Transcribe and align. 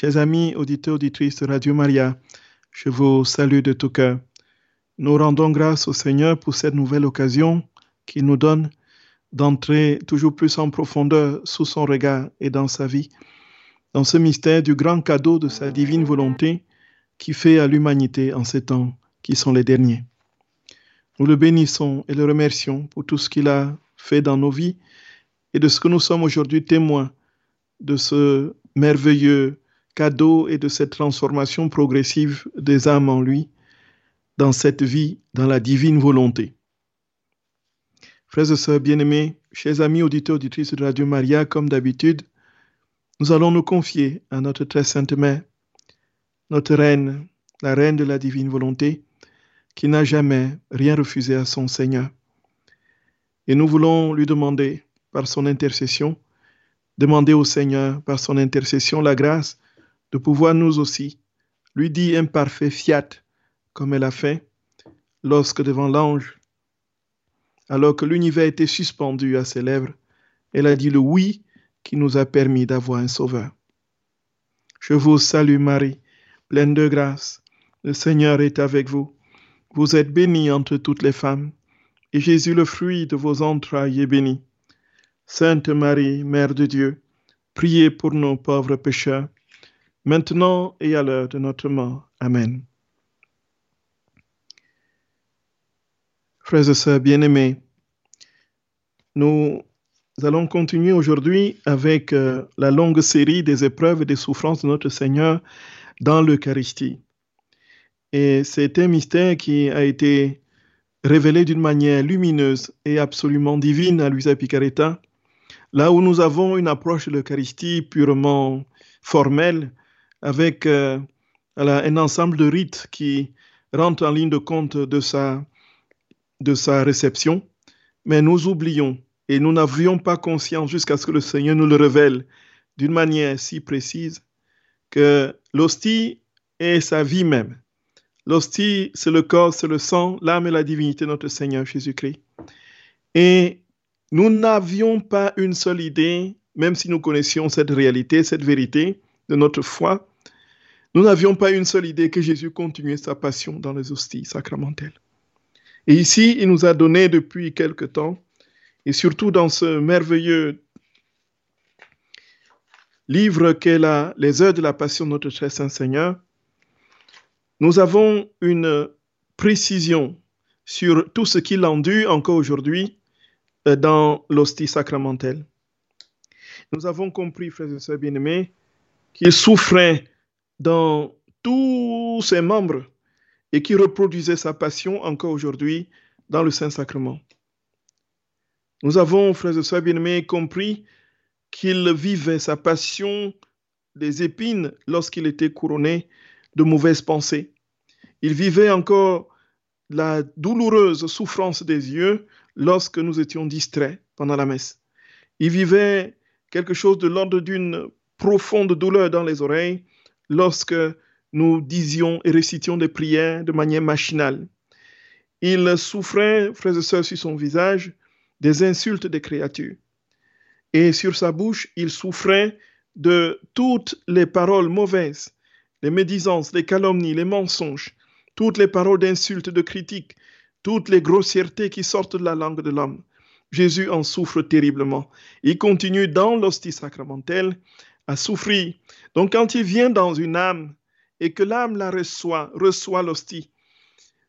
Chers 0.00 0.16
amis, 0.16 0.54
auditeurs, 0.54 0.94
auditrices 0.94 1.36
de 1.36 1.46
Radio 1.46 1.74
Maria, 1.74 2.18
je 2.72 2.88
vous 2.88 3.26
salue 3.26 3.60
de 3.60 3.74
tout 3.74 3.90
cœur. 3.90 4.18
Nous 4.96 5.14
rendons 5.14 5.50
grâce 5.50 5.88
au 5.88 5.92
Seigneur 5.92 6.40
pour 6.40 6.54
cette 6.54 6.72
nouvelle 6.72 7.04
occasion 7.04 7.62
qu'il 8.06 8.24
nous 8.24 8.38
donne 8.38 8.70
d'entrer 9.34 9.98
toujours 10.06 10.34
plus 10.34 10.56
en 10.56 10.70
profondeur 10.70 11.42
sous 11.44 11.66
son 11.66 11.84
regard 11.84 12.30
et 12.40 12.48
dans 12.48 12.66
sa 12.66 12.86
vie, 12.86 13.10
dans 13.92 14.02
ce 14.02 14.16
mystère 14.16 14.62
du 14.62 14.74
grand 14.74 15.02
cadeau 15.02 15.38
de 15.38 15.50
sa 15.50 15.70
divine 15.70 16.04
volonté 16.04 16.64
qui 17.18 17.34
fait 17.34 17.58
à 17.58 17.66
l'humanité 17.66 18.32
en 18.32 18.42
ces 18.42 18.64
temps 18.64 18.96
qui 19.20 19.36
sont 19.36 19.52
les 19.52 19.64
derniers. 19.64 20.06
Nous 21.18 21.26
le 21.26 21.36
bénissons 21.36 22.06
et 22.08 22.14
le 22.14 22.24
remercions 22.24 22.86
pour 22.86 23.04
tout 23.04 23.18
ce 23.18 23.28
qu'il 23.28 23.48
a 23.48 23.76
fait 23.98 24.22
dans 24.22 24.38
nos 24.38 24.50
vies 24.50 24.78
et 25.52 25.58
de 25.58 25.68
ce 25.68 25.78
que 25.78 25.88
nous 25.88 26.00
sommes 26.00 26.22
aujourd'hui 26.22 26.64
témoins 26.64 27.12
de 27.80 27.98
ce 27.98 28.54
merveilleux 28.74 29.60
cadeau 29.94 30.48
et 30.48 30.58
de 30.58 30.68
cette 30.68 30.90
transformation 30.90 31.68
progressive 31.68 32.48
des 32.56 32.88
âmes 32.88 33.08
en 33.08 33.20
lui 33.20 33.48
dans 34.38 34.52
cette 34.52 34.82
vie, 34.82 35.18
dans 35.34 35.46
la 35.46 35.60
divine 35.60 35.98
volonté. 35.98 36.54
Frères 38.26 38.50
et 38.50 38.56
sœurs 38.56 38.80
bien-aimés, 38.80 39.36
chers 39.52 39.80
amis 39.80 40.02
auditeurs, 40.02 40.36
auditrices 40.36 40.74
de 40.74 40.84
Radio 40.84 41.04
Maria, 41.04 41.44
comme 41.44 41.68
d'habitude, 41.68 42.22
nous 43.18 43.32
allons 43.32 43.50
nous 43.50 43.62
confier 43.62 44.22
à 44.30 44.40
notre 44.40 44.64
très 44.64 44.84
sainte 44.84 45.12
mère, 45.12 45.42
notre 46.48 46.74
reine, 46.74 47.26
la 47.60 47.74
reine 47.74 47.96
de 47.96 48.04
la 48.04 48.18
divine 48.18 48.48
volonté, 48.48 49.02
qui 49.74 49.88
n'a 49.88 50.04
jamais 50.04 50.56
rien 50.70 50.94
refusé 50.94 51.34
à 51.34 51.44
son 51.44 51.68
Seigneur. 51.68 52.08
Et 53.46 53.54
nous 53.54 53.68
voulons 53.68 54.14
lui 54.14 54.24
demander, 54.26 54.84
par 55.12 55.28
son 55.28 55.44
intercession, 55.44 56.16
demander 56.96 57.34
au 57.34 57.44
Seigneur, 57.44 58.00
par 58.02 58.18
son 58.18 58.38
intercession, 58.38 59.02
la 59.02 59.14
grâce 59.14 59.59
de 60.12 60.18
pouvoir 60.18 60.54
nous 60.54 60.78
aussi 60.78 61.18
lui 61.74 61.90
dire 61.90 62.20
imparfait 62.20 62.70
fiat, 62.70 63.08
comme 63.72 63.94
elle 63.94 64.04
a 64.04 64.10
fait 64.10 64.48
lorsque 65.22 65.62
devant 65.62 65.88
l'ange, 65.88 66.38
alors 67.68 67.94
que 67.94 68.04
l'univers 68.04 68.46
était 68.46 68.66
suspendu 68.66 69.36
à 69.36 69.44
ses 69.44 69.62
lèvres, 69.62 69.94
elle 70.52 70.66
a 70.66 70.76
dit 70.76 70.90
le 70.90 70.98
oui 70.98 71.44
qui 71.84 71.96
nous 71.96 72.16
a 72.16 72.26
permis 72.26 72.66
d'avoir 72.66 73.00
un 73.00 73.08
sauveur. 73.08 73.50
Je 74.80 74.94
vous 74.94 75.18
salue 75.18 75.58
Marie, 75.58 76.00
pleine 76.48 76.74
de 76.74 76.88
grâce, 76.88 77.42
le 77.84 77.92
Seigneur 77.92 78.40
est 78.40 78.58
avec 78.58 78.88
vous. 78.88 79.14
Vous 79.74 79.94
êtes 79.94 80.12
bénie 80.12 80.50
entre 80.50 80.76
toutes 80.76 81.02
les 81.02 81.12
femmes, 81.12 81.52
et 82.12 82.20
Jésus, 82.20 82.54
le 82.54 82.64
fruit 82.64 83.06
de 83.06 83.14
vos 83.14 83.42
entrailles, 83.42 84.00
est 84.00 84.06
béni. 84.06 84.42
Sainte 85.26 85.68
Marie, 85.68 86.24
Mère 86.24 86.54
de 86.54 86.66
Dieu, 86.66 87.02
priez 87.54 87.90
pour 87.90 88.12
nos 88.12 88.36
pauvres 88.36 88.74
pécheurs, 88.74 89.28
maintenant 90.04 90.76
et 90.80 90.94
à 90.96 91.02
l'heure 91.02 91.28
de 91.28 91.38
notre 91.38 91.68
mort. 91.68 92.08
Amen. 92.20 92.64
Frères 96.40 96.68
et 96.68 96.74
sœurs 96.74 97.00
bien-aimés, 97.00 97.56
nous 99.14 99.62
allons 100.22 100.46
continuer 100.46 100.92
aujourd'hui 100.92 101.60
avec 101.64 102.12
euh, 102.12 102.44
la 102.58 102.70
longue 102.70 103.00
série 103.00 103.42
des 103.42 103.64
épreuves 103.64 104.02
et 104.02 104.04
des 104.04 104.16
souffrances 104.16 104.62
de 104.62 104.68
notre 104.68 104.88
Seigneur 104.88 105.40
dans 106.00 106.22
l'Eucharistie. 106.22 106.98
Et 108.12 108.42
c'est 108.44 108.78
un 108.78 108.88
mystère 108.88 109.36
qui 109.36 109.70
a 109.70 109.84
été 109.84 110.40
révélé 111.04 111.44
d'une 111.44 111.60
manière 111.60 112.02
lumineuse 112.02 112.72
et 112.84 112.98
absolument 112.98 113.56
divine 113.56 114.00
à 114.00 114.08
Luisa 114.08 114.34
Picaretta, 114.34 115.00
là 115.72 115.92
où 115.92 116.02
nous 116.02 116.20
avons 116.20 116.56
une 116.56 116.68
approche 116.68 117.06
de 117.06 117.12
l'Eucharistie 117.12 117.82
purement 117.82 118.64
formelle, 119.02 119.72
avec 120.22 120.66
euh, 120.66 120.98
un 121.56 121.96
ensemble 121.96 122.36
de 122.36 122.48
rites 122.48 122.86
qui 122.90 123.32
rentrent 123.72 124.06
en 124.06 124.12
ligne 124.12 124.30
de 124.30 124.38
compte 124.38 124.76
de 124.76 125.00
sa, 125.00 125.44
de 126.40 126.54
sa 126.54 126.82
réception, 126.84 127.42
mais 128.04 128.22
nous 128.22 128.48
oublions 128.48 128.98
et 129.28 129.38
nous 129.38 129.52
n'avions 129.52 129.98
pas 129.98 130.16
conscience 130.16 130.70
jusqu'à 130.70 130.96
ce 130.96 131.06
que 131.06 131.12
le 131.12 131.20
Seigneur 131.20 131.54
nous 131.54 131.66
le 131.66 131.76
révèle 131.76 132.26
d'une 132.76 132.92
manière 132.92 133.38
si 133.38 133.60
précise 133.60 134.22
que 134.90 135.36
l'hostie 135.54 136.20
est 136.58 136.80
sa 136.80 137.02
vie 137.04 137.24
même. 137.24 137.58
L'hostie, 138.26 138.90
c'est 138.94 139.10
le 139.10 139.22
corps, 139.22 139.54
c'est 139.54 139.66
le 139.66 139.78
sang, 139.78 140.18
l'âme 140.20 140.46
et 140.46 140.50
la 140.50 140.64
divinité 140.64 141.04
de 141.04 141.10
notre 141.10 141.28
Seigneur 141.28 141.64
Jésus-Christ. 141.64 142.20
Et 143.14 143.60
nous 144.12 144.30
n'avions 144.30 145.00
pas 145.00 145.32
une 145.36 145.54
seule 145.54 145.80
idée, 145.80 146.36
même 146.56 146.74
si 146.74 146.90
nous 146.90 147.00
connaissions 147.00 147.48
cette 147.48 147.70
réalité, 147.70 148.22
cette 148.22 148.44
vérité 148.44 149.00
de 149.28 149.36
notre 149.36 149.62
foi, 149.62 150.08
nous 150.94 151.02
n'avions 151.02 151.34
pas 151.36 151.50
une 151.50 151.64
seule 151.64 151.86
idée 151.86 152.10
que 152.10 152.20
Jésus 152.20 152.50
continuait 152.50 152.96
sa 152.96 153.14
passion 153.14 153.60
dans 153.60 153.72
les 153.72 153.92
hosties 153.92 154.24
sacramentelles. 154.24 155.00
Et 155.86 155.94
ici, 155.94 156.36
il 156.38 156.48
nous 156.48 156.64
a 156.64 156.74
donné 156.74 157.08
depuis 157.08 157.54
quelque 157.54 157.84
temps, 157.84 158.22
et 158.86 158.92
surtout 158.92 159.30
dans 159.30 159.48
ce 159.48 159.78
merveilleux 159.78 160.62
livre 163.08 163.52
qu'est 163.52 163.80
Les 164.16 164.42
heures 164.42 164.54
de 164.54 164.62
la 164.62 164.72
passion 164.72 165.04
de 165.04 165.10
notre 165.10 165.30
très 165.30 165.50
saint 165.50 165.68
Seigneur, 165.68 166.16
nous 167.60 167.78
avons 167.78 168.28
une 168.40 168.88
précision 169.36 170.16
sur 170.64 171.12
tout 171.12 171.26
ce 171.26 171.38
qu'il 171.38 171.64
enduit 171.64 172.06
encore 172.06 172.36
aujourd'hui 172.36 172.98
euh, 173.66 173.76
dans 173.76 174.24
l'hostie 174.30 174.68
sacramentelle. 174.68 175.44
Nous 176.72 176.86
avons 176.86 177.10
compris, 177.10 177.50
frères 177.50 177.72
et 177.72 177.78
sœurs 177.80 177.98
bien-aimés, 177.98 178.52
qu'il 179.12 179.32
souffrait 179.32 180.04
dans 180.60 181.16
tous 181.42 182.22
ses 182.22 182.42
membres 182.42 182.84
et 183.52 183.62
qui 183.62 183.74
reproduisait 183.74 184.36
sa 184.36 184.54
passion 184.54 185.02
encore 185.02 185.32
aujourd'hui 185.32 185.88
dans 186.28 186.42
le 186.42 186.50
Saint-Sacrement. 186.50 187.18
Nous 188.82 188.98
avons, 188.98 189.34
frères 189.34 189.58
et 189.58 189.62
sœurs 189.62 189.82
bien-aimés, 189.82 190.24
compris 190.24 190.84
qu'il 191.50 191.92
vivait 191.92 192.38
sa 192.38 192.56
passion 192.56 193.34
des 193.96 194.22
épines 194.22 194.72
lorsqu'il 194.86 195.26
était 195.26 195.50
couronné 195.50 196.08
de 196.56 196.62
mauvaises 196.62 197.02
pensées. 197.02 197.52
Il 198.22 198.34
vivait 198.34 198.70
encore 198.70 199.28
la 199.88 200.22
douloureuse 200.36 201.06
souffrance 201.06 201.62
des 201.62 201.92
yeux 201.92 202.26
lorsque 202.54 202.98
nous 202.98 203.18
étions 203.18 203.46
distraits 203.46 204.00
pendant 204.14 204.36
la 204.36 204.46
messe. 204.46 204.80
Il 205.40 205.50
vivait 205.50 206.16
quelque 206.50 206.74
chose 206.74 206.98
de 206.98 207.08
l'ordre 207.08 207.40
d'une 207.40 207.88
profonde 208.18 208.74
douleur 208.74 209.10
dans 209.10 209.24
les 209.24 209.42
oreilles 209.42 209.84
lorsque 210.30 210.74
nous 211.32 211.60
disions 211.60 212.20
et 212.24 212.30
récitions 212.30 212.78
des 212.78 212.88
prières 212.88 213.44
de 213.44 213.52
manière 213.52 213.82
machinale. 213.82 214.48
Il 215.42 215.76
souffrait, 215.76 216.50
frères 216.54 216.78
et 216.78 216.82
sœurs, 216.82 217.04
sur 217.04 217.18
son 217.18 217.36
visage 217.36 217.92
des 218.40 218.62
insultes 218.62 219.06
des 219.06 219.20
créatures. 219.20 219.76
Et 220.72 220.92
sur 220.92 221.16
sa 221.16 221.32
bouche, 221.32 221.68
il 221.76 221.90
souffrait 221.90 222.58
de 222.96 223.40
toutes 223.54 223.96
les 224.08 224.26
paroles 224.26 224.68
mauvaises, 224.68 225.32
les 225.82 225.90
médisances, 225.90 226.52
les 226.52 226.64
calomnies, 226.64 227.14
les 227.14 227.24
mensonges, 227.24 227.94
toutes 228.34 228.58
les 228.58 228.68
paroles 228.68 228.98
d'insultes, 228.98 229.50
de 229.50 229.62
critiques, 229.62 230.16
toutes 230.62 230.88
les 230.88 231.02
grossièretés 231.02 231.70
qui 231.70 231.82
sortent 231.82 232.16
de 232.16 232.24
la 232.24 232.34
langue 232.34 232.62
de 232.62 232.70
l'homme. 232.70 233.02
Jésus 233.50 233.90
en 233.90 234.04
souffre 234.04 234.42
terriblement. 234.42 235.10
Il 235.42 235.58
continue 235.58 236.06
dans 236.06 236.36
l'hostie 236.36 236.72
sacramentelle 236.72 237.56
à 238.06 238.16
souffrir. 238.16 238.74
Donc 239.14 239.32
quand 239.32 239.54
il 239.54 239.62
vient 239.62 239.90
dans 239.90 240.14
une 240.14 240.36
âme 240.36 240.74
et 241.20 241.32
que 241.32 241.42
l'âme 241.42 241.76
la 241.76 241.90
reçoit, 241.90 242.50
reçoit 242.54 243.02
l'hostie, 243.02 243.50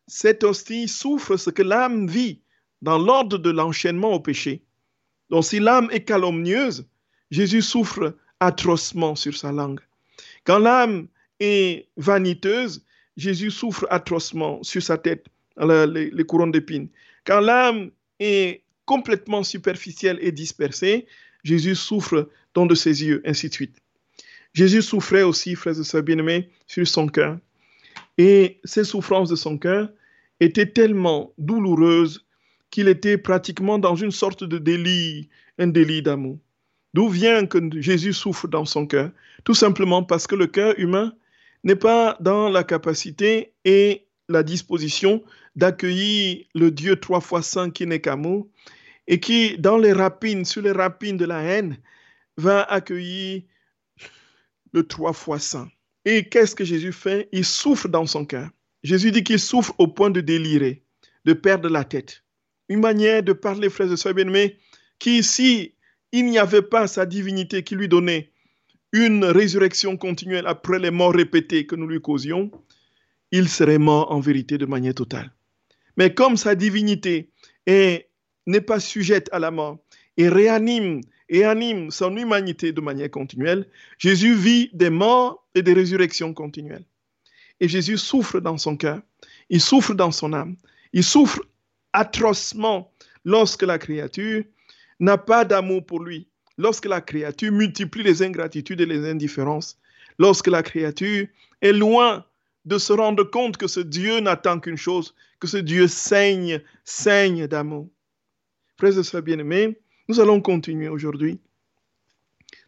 cette 0.06 0.44
hostie 0.44 0.88
souffre 0.88 1.36
ce 1.36 1.50
que 1.50 1.62
l'âme 1.62 2.06
vit 2.06 2.42
dans 2.82 2.98
l'ordre 2.98 3.38
de 3.38 3.50
l'enchaînement 3.50 4.12
au 4.12 4.20
péché. 4.20 4.62
Donc 5.30 5.44
si 5.44 5.60
l'âme 5.60 5.88
est 5.90 6.04
calomnieuse, 6.04 6.86
Jésus 7.30 7.62
souffre 7.62 8.16
atrocement 8.40 9.14
sur 9.14 9.36
sa 9.36 9.52
langue. 9.52 9.80
Quand 10.44 10.58
l'âme 10.58 11.08
est 11.40 11.88
vaniteuse, 11.96 12.84
Jésus 13.16 13.50
souffre 13.50 13.86
atrocement 13.90 14.62
sur 14.62 14.82
sa 14.82 14.98
tête, 14.98 15.26
les, 15.60 16.10
les 16.10 16.24
couronnes 16.24 16.52
d'épines. 16.52 16.88
Quand 17.24 17.40
l'âme 17.40 17.90
est 18.18 18.62
complètement 18.84 19.42
superficielle 19.42 20.18
et 20.20 20.32
dispersée, 20.32 21.06
Jésus 21.44 21.74
souffre 21.74 22.28
dans 22.54 22.66
de 22.66 22.74
ses 22.74 23.04
yeux, 23.04 23.22
ainsi 23.24 23.48
de 23.48 23.54
suite. 23.54 23.76
Jésus 24.54 24.82
souffrait 24.82 25.22
aussi, 25.22 25.54
frères 25.54 25.78
et 25.78 25.84
sœurs 25.84 26.02
bien-aimés, 26.02 26.50
sur 26.66 26.86
son 26.86 27.06
cœur. 27.06 27.38
Et 28.18 28.60
ces 28.64 28.84
souffrances 28.84 29.30
de 29.30 29.36
son 29.36 29.56
cœur 29.56 29.88
étaient 30.40 30.66
tellement 30.66 31.32
douloureuses 31.38 32.26
qu'il 32.70 32.88
était 32.88 33.18
pratiquement 33.18 33.78
dans 33.78 33.96
une 33.96 34.10
sorte 34.10 34.44
de 34.44 34.58
délit, 34.58 35.28
un 35.58 35.68
délit 35.68 36.02
d'amour. 36.02 36.38
D'où 36.94 37.08
vient 37.08 37.46
que 37.46 37.58
Jésus 37.80 38.12
souffre 38.12 38.48
dans 38.48 38.64
son 38.64 38.86
cœur? 38.86 39.10
Tout 39.44 39.54
simplement 39.54 40.02
parce 40.02 40.26
que 40.26 40.34
le 40.34 40.46
cœur 40.46 40.74
humain 40.78 41.14
n'est 41.64 41.76
pas 41.76 42.16
dans 42.20 42.48
la 42.48 42.64
capacité 42.64 43.52
et 43.64 44.04
la 44.28 44.42
disposition 44.42 45.22
d'accueillir 45.56 46.44
le 46.54 46.70
Dieu 46.70 46.96
trois 46.96 47.20
fois 47.20 47.42
saint 47.42 47.70
qui 47.70 47.86
n'est 47.86 48.00
qu'amour 48.00 48.46
et 49.06 49.20
qui, 49.20 49.58
dans 49.58 49.78
les 49.78 49.92
rapines, 49.92 50.44
sur 50.44 50.62
les 50.62 50.72
rapines 50.72 51.16
de 51.16 51.24
la 51.24 51.42
haine, 51.42 51.76
va 52.36 52.62
accueillir 52.62 53.42
le 54.72 54.86
trois 54.86 55.12
fois 55.12 55.38
saint. 55.38 55.68
Et 56.04 56.28
qu'est-ce 56.28 56.54
que 56.54 56.64
Jésus 56.64 56.92
fait? 56.92 57.28
Il 57.32 57.44
souffre 57.44 57.88
dans 57.88 58.06
son 58.06 58.24
cœur. 58.24 58.48
Jésus 58.82 59.12
dit 59.12 59.22
qu'il 59.22 59.38
souffre 59.38 59.74
au 59.78 59.86
point 59.86 60.10
de 60.10 60.20
délirer, 60.20 60.82
de 61.24 61.32
perdre 61.32 61.68
la 61.68 61.84
tête. 61.84 62.24
Une 62.68 62.80
manière 62.80 63.22
de 63.22 63.32
parler, 63.32 63.68
frères 63.68 63.92
et 63.92 63.96
sœurs 63.96 64.14
bien-aimés, 64.14 64.58
qui, 64.98 65.22
si 65.22 65.74
il 66.10 66.26
n'y 66.26 66.38
avait 66.38 66.62
pas 66.62 66.86
sa 66.86 67.06
divinité 67.06 67.62
qui 67.62 67.74
lui 67.74 67.88
donnait 67.88 68.32
une 68.92 69.24
résurrection 69.24 69.96
continuelle 69.96 70.46
après 70.46 70.78
les 70.78 70.90
morts 70.90 71.14
répétées 71.14 71.66
que 71.66 71.76
nous 71.76 71.86
lui 71.86 72.00
causions, 72.00 72.50
il 73.30 73.48
serait 73.48 73.78
mort 73.78 74.12
en 74.12 74.20
vérité 74.20 74.58
de 74.58 74.66
manière 74.66 74.94
totale. 74.94 75.32
Mais 75.96 76.12
comme 76.12 76.36
sa 76.36 76.54
divinité 76.54 77.30
n'est 77.66 78.60
pas 78.66 78.80
sujette 78.80 79.28
à 79.32 79.38
la 79.38 79.50
mort 79.50 79.78
et 80.16 80.28
réanime 80.28 81.00
et 81.32 81.44
anime 81.44 81.90
son 81.90 82.14
humanité 82.18 82.72
de 82.72 82.82
manière 82.82 83.10
continuelle, 83.10 83.66
Jésus 83.98 84.34
vit 84.34 84.68
des 84.74 84.90
morts 84.90 85.42
et 85.54 85.62
des 85.62 85.72
résurrections 85.72 86.34
continuelles. 86.34 86.84
Et 87.58 87.68
Jésus 87.68 87.96
souffre 87.96 88.38
dans 88.38 88.58
son 88.58 88.76
cœur, 88.76 89.00
il 89.48 89.60
souffre 89.60 89.94
dans 89.94 90.10
son 90.10 90.34
âme, 90.34 90.56
il 90.92 91.02
souffre 91.02 91.40
atrocement 91.94 92.92
lorsque 93.24 93.62
la 93.62 93.78
créature 93.78 94.44
n'a 95.00 95.16
pas 95.16 95.46
d'amour 95.46 95.86
pour 95.86 96.00
lui, 96.00 96.28
lorsque 96.58 96.84
la 96.84 97.00
créature 97.00 97.50
multiplie 97.50 98.02
les 98.02 98.22
ingratitudes 98.22 98.82
et 98.82 98.86
les 98.86 99.08
indifférences, 99.08 99.78
lorsque 100.18 100.48
la 100.48 100.62
créature 100.62 101.26
est 101.62 101.72
loin 101.72 102.26
de 102.66 102.76
se 102.76 102.92
rendre 102.92 103.24
compte 103.24 103.56
que 103.56 103.68
ce 103.68 103.80
Dieu 103.80 104.20
n'attend 104.20 104.60
qu'une 104.60 104.76
chose, 104.76 105.14
que 105.40 105.48
ce 105.48 105.56
Dieu 105.56 105.88
saigne, 105.88 106.60
saigne 106.84 107.46
d'amour. 107.46 107.88
Frères 108.76 108.98
et 108.98 109.02
sœurs 109.02 109.22
bien-aimés, 109.22 109.78
nous 110.12 110.20
allons 110.20 110.42
continuer 110.42 110.88
aujourd'hui, 110.88 111.38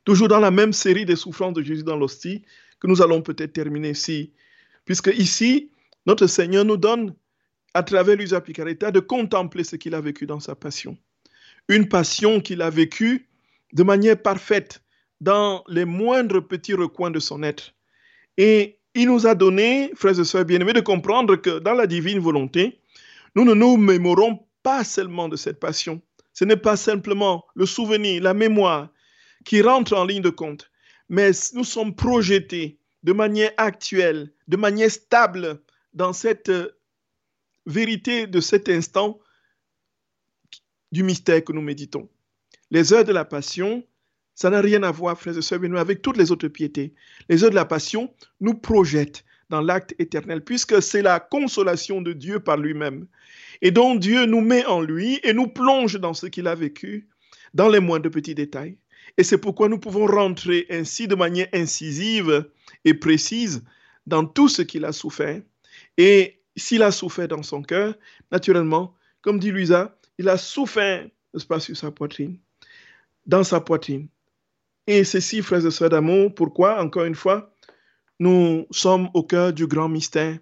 toujours 0.04 0.28
dans 0.28 0.40
la 0.40 0.50
même 0.50 0.72
série 0.72 1.04
des 1.04 1.14
souffrances 1.14 1.52
de 1.52 1.60
Jésus 1.60 1.82
dans 1.82 1.96
l'hostie, 1.96 2.42
que 2.80 2.86
nous 2.86 3.02
allons 3.02 3.20
peut-être 3.20 3.52
terminer 3.52 3.90
ici, 3.90 4.32
puisque 4.86 5.12
ici, 5.18 5.70
notre 6.06 6.26
Seigneur 6.26 6.64
nous 6.64 6.78
donne, 6.78 7.14
à 7.74 7.82
travers 7.82 8.16
l'Usa 8.16 8.40
Picaretta, 8.40 8.90
de 8.90 9.00
contempler 9.00 9.62
ce 9.62 9.76
qu'il 9.76 9.94
a 9.94 10.00
vécu 10.00 10.24
dans 10.24 10.40
sa 10.40 10.54
passion. 10.54 10.96
Une 11.68 11.86
passion 11.86 12.40
qu'il 12.40 12.62
a 12.62 12.70
vécue 12.70 13.28
de 13.74 13.82
manière 13.82 14.16
parfaite 14.22 14.82
dans 15.20 15.64
les 15.68 15.84
moindres 15.84 16.46
petits 16.48 16.72
recoins 16.72 17.10
de 17.10 17.20
son 17.20 17.42
être. 17.42 17.74
Et 18.38 18.78
il 18.94 19.08
nous 19.08 19.26
a 19.26 19.34
donné, 19.34 19.92
frères 19.94 20.18
et 20.18 20.24
sœurs 20.24 20.46
bien-aimés, 20.46 20.72
de 20.72 20.80
comprendre 20.80 21.36
que 21.36 21.58
dans 21.58 21.74
la 21.74 21.86
divine 21.86 22.20
volonté, 22.20 22.80
nous 23.36 23.44
ne 23.44 23.52
nous 23.52 23.76
mémorons 23.76 24.46
pas 24.62 24.82
seulement 24.82 25.28
de 25.28 25.36
cette 25.36 25.60
passion. 25.60 26.00
Ce 26.34 26.44
n'est 26.44 26.56
pas 26.56 26.76
simplement 26.76 27.44
le 27.54 27.64
souvenir, 27.64 28.22
la 28.22 28.34
mémoire 28.34 28.90
qui 29.44 29.62
rentre 29.62 29.96
en 29.96 30.04
ligne 30.04 30.22
de 30.22 30.30
compte, 30.30 30.70
mais 31.08 31.30
nous 31.54 31.64
sommes 31.64 31.94
projetés 31.94 32.78
de 33.02 33.12
manière 33.12 33.52
actuelle, 33.56 34.32
de 34.48 34.56
manière 34.56 34.90
stable 34.90 35.62
dans 35.92 36.12
cette 36.12 36.48
euh, 36.48 36.76
vérité 37.66 38.26
de 38.26 38.40
cet 38.40 38.68
instant 38.68 39.18
du 40.92 41.02
mystère 41.02 41.42
que 41.42 41.52
nous 41.52 41.62
méditons. 41.62 42.08
Les 42.70 42.92
heures 42.92 43.04
de 43.04 43.12
la 43.12 43.24
passion 43.24 43.84
ça 44.34 44.50
n'a 44.50 44.60
rien 44.60 44.82
à 44.82 44.90
voir, 44.90 45.18
frères 45.18 45.36
et 45.38 45.42
sœurs, 45.42 45.60
avec 45.76 46.02
toutes 46.02 46.16
les 46.16 46.32
autres 46.32 46.48
piétés. 46.48 46.94
Les 47.28 47.44
heures 47.44 47.50
de 47.50 47.54
la 47.54 47.64
passion 47.64 48.12
nous 48.40 48.54
projettent 48.54 49.24
dans 49.48 49.60
l'acte 49.60 49.94
éternel, 49.98 50.42
puisque 50.42 50.82
c'est 50.82 51.02
la 51.02 51.20
consolation 51.20 52.02
de 52.02 52.12
Dieu 52.12 52.40
par 52.40 52.56
lui-même. 52.56 53.06
Et 53.64 53.70
donc 53.70 53.98
Dieu 53.98 54.26
nous 54.26 54.42
met 54.42 54.64
en 54.66 54.82
lui 54.82 55.18
et 55.22 55.32
nous 55.32 55.48
plonge 55.48 55.98
dans 55.98 56.12
ce 56.12 56.26
qu'il 56.26 56.46
a 56.46 56.54
vécu, 56.54 57.08
dans 57.54 57.70
les 57.70 57.80
moindres 57.80 58.10
petits 58.10 58.34
détails. 58.34 58.76
Et 59.16 59.24
c'est 59.24 59.38
pourquoi 59.38 59.70
nous 59.70 59.78
pouvons 59.78 60.06
rentrer 60.06 60.66
ainsi 60.68 61.08
de 61.08 61.14
manière 61.14 61.48
incisive 61.54 62.46
et 62.84 62.92
précise 62.92 63.64
dans 64.06 64.26
tout 64.26 64.50
ce 64.50 64.60
qu'il 64.60 64.84
a 64.84 64.92
souffert. 64.92 65.40
Et 65.96 66.42
s'il 66.54 66.82
a 66.82 66.90
souffert 66.90 67.26
dans 67.26 67.42
son 67.42 67.62
cœur, 67.62 67.94
naturellement, 68.30 68.94
comme 69.22 69.38
dit 69.38 69.50
Luisa, 69.50 69.96
il 70.18 70.28
a 70.28 70.36
souffert, 70.36 71.08
nest 71.32 71.48
pas, 71.48 71.58
sur 71.58 71.74
sa 71.74 71.90
poitrine, 71.90 72.36
dans 73.24 73.44
sa 73.44 73.60
poitrine. 73.60 74.08
Et 74.86 75.04
ceci, 75.04 75.40
frères 75.40 75.64
et 75.64 75.70
sœurs 75.70 75.88
d'amour, 75.88 76.34
pourquoi, 76.34 76.82
encore 76.82 77.04
une 77.04 77.14
fois, 77.14 77.50
nous 78.18 78.66
sommes 78.70 79.08
au 79.14 79.22
cœur 79.22 79.54
du 79.54 79.66
grand 79.66 79.88
mystère, 79.88 80.38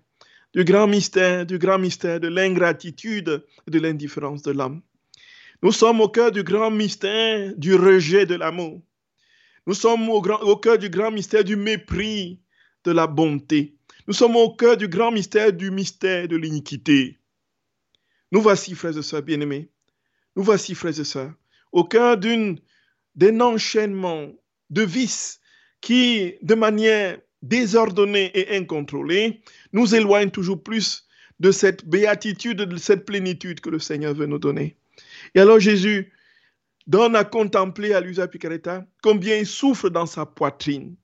du 0.55 0.65
grand 0.65 0.87
mystère, 0.87 1.47
du 1.47 1.59
grand 1.59 1.79
mystère 1.79 2.21
de 2.21 2.29
l'ingratitude 2.29 3.45
et 3.67 3.71
de 3.71 3.79
l'indifférence 3.79 4.43
de 4.43 4.53
l'homme. 4.53 4.83
Nous 5.63 5.73
sommes 5.73 6.01
au 6.01 6.09
cœur 6.09 6.33
du 6.33 6.43
grand 6.43 6.71
mystère 6.71 7.55
du 7.57 7.75
rejet 7.75 8.27
de 8.27 8.35
l'amour. 8.35 8.83
Nous 9.67 9.75
sommes 9.75 10.09
au, 10.11 10.21
cœur 10.57 10.77
du 10.77 10.91
grand 10.91 11.13
mystère 11.13 11.45
du 11.45 11.55
mépris 11.57 12.41
de 12.85 12.91
la 12.91 13.07
bonté. 13.07 13.77
Nous 14.09 14.15
sommes 14.15 14.35
au 14.35 14.55
cœur 14.55 14.77
du 14.77 14.89
grand 14.89 15.13
mystère 15.13 15.53
du 15.53 15.71
mystère 15.71 16.27
de 16.27 16.37
l'iniquité. 16.37 17.19
Nous 18.33 18.43
voici, 18.43 18.75
frères 18.75 18.99
et 18.99 19.03
sœurs 19.03 19.23
bien-aimés, 19.23 19.71
nous 20.35 20.43
voici, 20.43 20.75
frères 20.75 20.99
et 20.99 21.05
sœurs, 21.05 21.33
au 21.71 21.85
cœur 21.85 22.17
d'un 22.17 23.41
enchaînement 23.41 24.33
de 24.71 24.83
vices 24.83 25.41
qui, 25.81 26.35
de 26.43 26.55
manière 26.55 27.21
désordonnée 27.43 28.31
et 28.35 28.56
incontrôlée, 28.56 29.43
nous 29.73 29.94
éloignent 29.94 30.31
toujours 30.31 30.62
plus 30.62 31.06
de 31.41 31.50
cette 31.50 31.85
béatitude, 31.87 32.62
de 32.62 32.77
cette 32.77 33.05
plénitude 33.05 33.61
que 33.61 33.71
le 33.71 33.79
Seigneur 33.79 34.15
veut 34.15 34.27
nous 34.27 34.39
donner. 34.39 34.77
Et 35.35 35.41
alors 35.41 35.59
Jésus 35.59 36.12
donne 36.87 37.17
à 37.17 37.25
contempler 37.25 37.93
à 37.94 38.00
Luisa 38.00 38.29
Picaretta 38.29 38.87
combien 39.03 39.37
il 39.37 39.47
souffre 39.47 39.89
dans 39.89 40.06
sa 40.06 40.27
poitrine. 40.27 40.97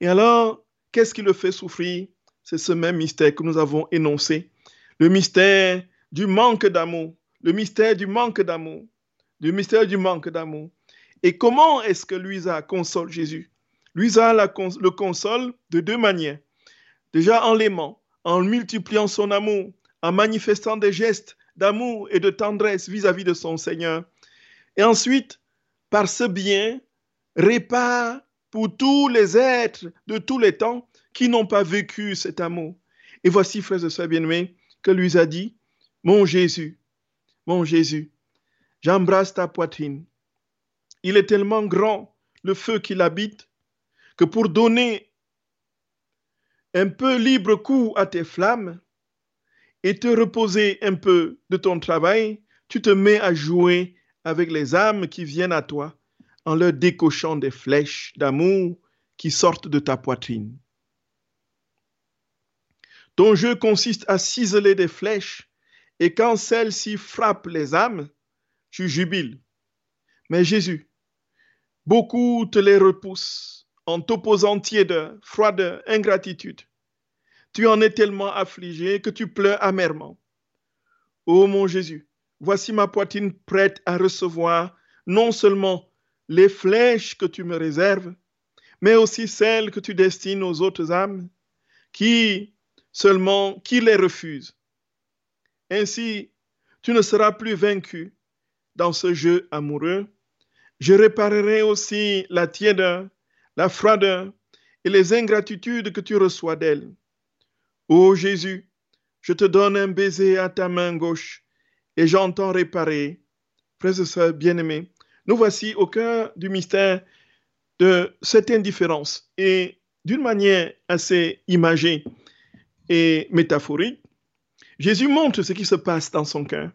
Et 0.00 0.08
alors, 0.08 0.64
qu'est-ce 0.90 1.14
qui 1.14 1.22
le 1.22 1.32
fait 1.32 1.52
souffrir? 1.52 2.08
C'est 2.42 2.58
ce 2.58 2.72
même 2.72 2.96
mystère 2.96 3.34
que 3.34 3.44
nous 3.44 3.56
avons 3.56 3.86
énoncé, 3.92 4.50
le 4.98 5.08
mystère 5.08 5.82
du 6.10 6.26
manque 6.26 6.66
d'amour, 6.66 7.14
le 7.40 7.52
mystère 7.52 7.94
du 7.94 8.06
manque 8.06 8.40
d'amour, 8.40 8.84
le 9.40 9.52
mystère 9.52 9.86
du 9.86 9.96
manque 9.96 10.28
d'amour. 10.28 10.70
Et 11.22 11.38
comment 11.38 11.82
est-ce 11.82 12.04
que 12.04 12.16
Luisa 12.16 12.62
console 12.62 13.10
Jésus? 13.10 13.51
Luisa 13.94 14.32
le 14.32 14.90
console 14.90 15.52
de 15.70 15.80
deux 15.80 15.98
manières. 15.98 16.38
Déjà 17.12 17.44
en 17.44 17.54
l'aimant, 17.54 18.02
en 18.24 18.40
multipliant 18.40 19.06
son 19.06 19.30
amour, 19.30 19.72
en 20.02 20.12
manifestant 20.12 20.76
des 20.76 20.92
gestes 20.92 21.36
d'amour 21.56 22.08
et 22.10 22.20
de 22.20 22.30
tendresse 22.30 22.88
vis-à-vis 22.88 23.24
de 23.24 23.34
son 23.34 23.56
Seigneur. 23.56 24.04
Et 24.76 24.82
ensuite, 24.82 25.40
par 25.90 26.08
ce 26.08 26.24
bien, 26.24 26.80
répare 27.36 28.20
pour 28.50 28.74
tous 28.76 29.08
les 29.08 29.36
êtres 29.36 29.86
de 30.06 30.18
tous 30.18 30.38
les 30.38 30.56
temps 30.56 30.88
qui 31.12 31.28
n'ont 31.28 31.46
pas 31.46 31.62
vécu 31.62 32.14
cet 32.16 32.40
amour. 32.40 32.76
Et 33.24 33.28
voici, 33.28 33.60
frères 33.60 33.84
et 33.84 33.90
sœurs 33.90 34.08
bien-aimés, 34.08 34.56
que 34.82 34.90
lui 34.90 35.16
a 35.18 35.26
dit, 35.26 35.56
mon 36.02 36.24
Jésus, 36.24 36.78
mon 37.46 37.64
Jésus, 37.64 38.10
j'embrasse 38.80 39.34
ta 39.34 39.46
poitrine, 39.46 40.04
il 41.02 41.16
est 41.16 41.26
tellement 41.26 41.64
grand, 41.64 42.16
le 42.42 42.54
feu 42.54 42.78
qui 42.78 42.94
l'habite, 42.94 43.48
pour 44.24 44.48
donner 44.48 45.12
un 46.74 46.88
peu 46.88 47.16
libre 47.16 47.56
cours 47.56 47.98
à 47.98 48.06
tes 48.06 48.24
flammes 48.24 48.80
et 49.82 49.98
te 49.98 50.08
reposer 50.08 50.78
un 50.82 50.94
peu 50.94 51.40
de 51.50 51.56
ton 51.56 51.80
travail, 51.80 52.42
tu 52.68 52.80
te 52.80 52.90
mets 52.90 53.20
à 53.20 53.34
jouer 53.34 53.96
avec 54.24 54.50
les 54.50 54.74
âmes 54.74 55.08
qui 55.08 55.24
viennent 55.24 55.52
à 55.52 55.62
toi 55.62 55.96
en 56.44 56.54
leur 56.54 56.72
décochant 56.72 57.36
des 57.36 57.50
flèches 57.50 58.12
d'amour 58.16 58.78
qui 59.16 59.30
sortent 59.30 59.68
de 59.68 59.78
ta 59.78 59.96
poitrine. 59.96 60.58
Ton 63.16 63.34
jeu 63.34 63.54
consiste 63.54 64.04
à 64.08 64.18
ciseler 64.18 64.74
des 64.74 64.88
flèches 64.88 65.50
et 66.00 66.14
quand 66.14 66.36
celles-ci 66.36 66.96
frappent 66.96 67.46
les 67.46 67.74
âmes, 67.74 68.08
tu 68.70 68.88
jubiles. 68.88 69.40
Mais 70.30 70.44
Jésus, 70.44 70.88
Beaucoup 71.84 72.46
te 72.46 72.60
les 72.60 72.78
repoussent 72.78 73.61
en 73.86 74.00
t'opposant 74.00 74.60
tièdeur, 74.60 75.16
froideur, 75.22 75.82
ingratitude? 75.86 76.60
Tu 77.52 77.66
en 77.66 77.80
es 77.80 77.90
tellement 77.90 78.32
affligé 78.32 79.00
que 79.00 79.10
tu 79.10 79.26
pleures 79.26 79.62
amèrement. 79.62 80.18
Ô 81.26 81.46
mon 81.46 81.66
Jésus, 81.66 82.08
voici 82.40 82.72
ma 82.72 82.88
poitrine 82.88 83.32
prête 83.32 83.82
à 83.86 83.96
recevoir 83.96 84.76
non 85.06 85.32
seulement 85.32 85.88
les 86.28 86.48
flèches 86.48 87.16
que 87.16 87.26
tu 87.26 87.44
me 87.44 87.56
réserves, 87.56 88.14
mais 88.80 88.94
aussi 88.94 89.28
celles 89.28 89.70
que 89.70 89.80
tu 89.80 89.94
destines 89.94 90.42
aux 90.42 90.62
autres 90.62 90.90
âmes, 90.90 91.28
qui 91.92 92.54
seulement, 92.92 93.60
qui 93.60 93.80
les 93.80 93.96
refusent. 93.96 94.56
Ainsi, 95.70 96.30
tu 96.82 96.92
ne 96.92 97.02
seras 97.02 97.32
plus 97.32 97.54
vaincu 97.54 98.14
dans 98.76 98.92
ce 98.92 99.14
jeu 99.14 99.48
amoureux, 99.50 100.06
je 100.80 100.94
réparerai 100.94 101.62
aussi 101.62 102.26
la 102.28 102.46
tièdeur, 102.46 103.06
la 103.56 103.68
froideur 103.68 104.32
et 104.84 104.90
les 104.90 105.12
ingratitudes 105.12 105.92
que 105.92 106.00
tu 106.00 106.16
reçois 106.16 106.56
d'elle. 106.56 106.92
Ô 107.88 108.14
Jésus, 108.14 108.68
je 109.20 109.32
te 109.32 109.44
donne 109.44 109.76
un 109.76 109.88
baiser 109.88 110.38
à 110.38 110.48
ta 110.48 110.68
main 110.68 110.96
gauche 110.96 111.44
et 111.96 112.06
j'entends 112.06 112.52
réparer. 112.52 113.20
Frères 113.80 114.00
et 114.00 114.04
sœurs 114.04 114.32
bien-aimés, 114.32 114.92
nous 115.26 115.36
voici 115.36 115.74
au 115.74 115.86
cœur 115.86 116.32
du 116.36 116.48
mystère 116.48 117.04
de 117.78 118.14
cette 118.22 118.50
indifférence 118.50 119.32
et 119.36 119.80
d'une 120.04 120.22
manière 120.22 120.72
assez 120.88 121.42
imagée 121.48 122.04
et 122.88 123.28
métaphorique, 123.30 124.00
Jésus 124.78 125.08
montre 125.08 125.42
ce 125.42 125.52
qui 125.52 125.64
se 125.64 125.74
passe 125.74 126.10
dans 126.10 126.24
son 126.24 126.44
cœur. 126.44 126.70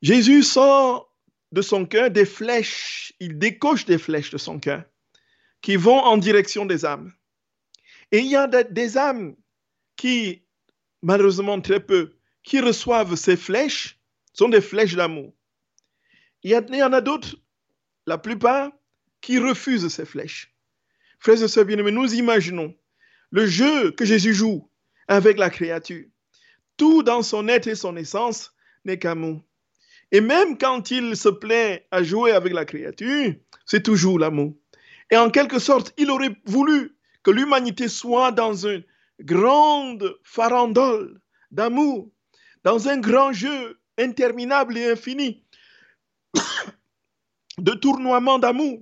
Jésus 0.00 0.42
sort 0.42 1.14
de 1.52 1.62
son 1.62 1.84
cœur 1.84 2.10
des 2.10 2.24
flèches, 2.24 3.12
il 3.20 3.38
décoche 3.38 3.84
des 3.84 3.98
flèches 3.98 4.30
de 4.30 4.38
son 4.38 4.58
cœur 4.58 4.84
qui 5.62 5.76
vont 5.76 5.98
en 5.98 6.18
direction 6.18 6.66
des 6.66 6.84
âmes. 6.84 7.12
Et 8.10 8.18
il 8.18 8.26
y 8.26 8.36
a 8.36 8.46
des 8.46 8.98
âmes 8.98 9.36
qui, 9.96 10.42
malheureusement 11.00 11.60
très 11.60 11.80
peu, 11.80 12.12
qui 12.42 12.60
reçoivent 12.60 13.14
ces 13.14 13.36
flèches, 13.36 13.98
sont 14.34 14.48
des 14.48 14.60
flèches 14.60 14.96
d'amour. 14.96 15.32
Il 16.42 16.50
y, 16.50 16.82
en 16.82 16.92
a 16.92 17.00
d'autres, 17.00 17.36
la 18.06 18.18
plupart, 18.18 18.72
qui 19.20 19.38
refusent 19.38 19.88
ces 19.88 20.04
flèches. 20.04 20.52
Frères 21.20 21.40
et 21.40 21.46
sœurs 21.46 21.64
bien-aimés, 21.64 21.92
nous 21.92 22.12
imaginons 22.14 22.74
le 23.30 23.46
jeu 23.46 23.92
que 23.92 24.04
Jésus 24.04 24.34
joue 24.34 24.68
avec 25.06 25.38
la 25.38 25.50
créature. 25.50 26.04
Tout 26.76 27.04
dans 27.04 27.22
son 27.22 27.46
être 27.46 27.68
et 27.68 27.76
son 27.76 27.96
essence 27.96 28.52
n'est 28.84 28.98
qu'amour. 28.98 29.40
Et 30.10 30.20
même 30.20 30.58
quand 30.58 30.90
il 30.90 31.16
se 31.16 31.28
plaît 31.28 31.86
à 31.92 32.02
jouer 32.02 32.32
avec 32.32 32.52
la 32.52 32.64
créature, 32.64 33.34
c'est 33.64 33.84
toujours 33.84 34.18
l'amour. 34.18 34.54
Et 35.12 35.16
en 35.18 35.28
quelque 35.28 35.58
sorte, 35.58 35.92
il 35.98 36.10
aurait 36.10 36.34
voulu 36.46 36.96
que 37.22 37.30
l'humanité 37.30 37.86
soit 37.86 38.32
dans 38.32 38.66
une 38.66 38.82
grande 39.20 40.18
farandole 40.24 41.20
d'amour, 41.50 42.10
dans 42.64 42.88
un 42.88 42.96
grand 42.96 43.30
jeu 43.30 43.78
interminable 43.98 44.78
et 44.78 44.90
infini 44.90 45.44
de 47.58 47.72
tournoiement 47.72 48.38
d'amour. 48.38 48.80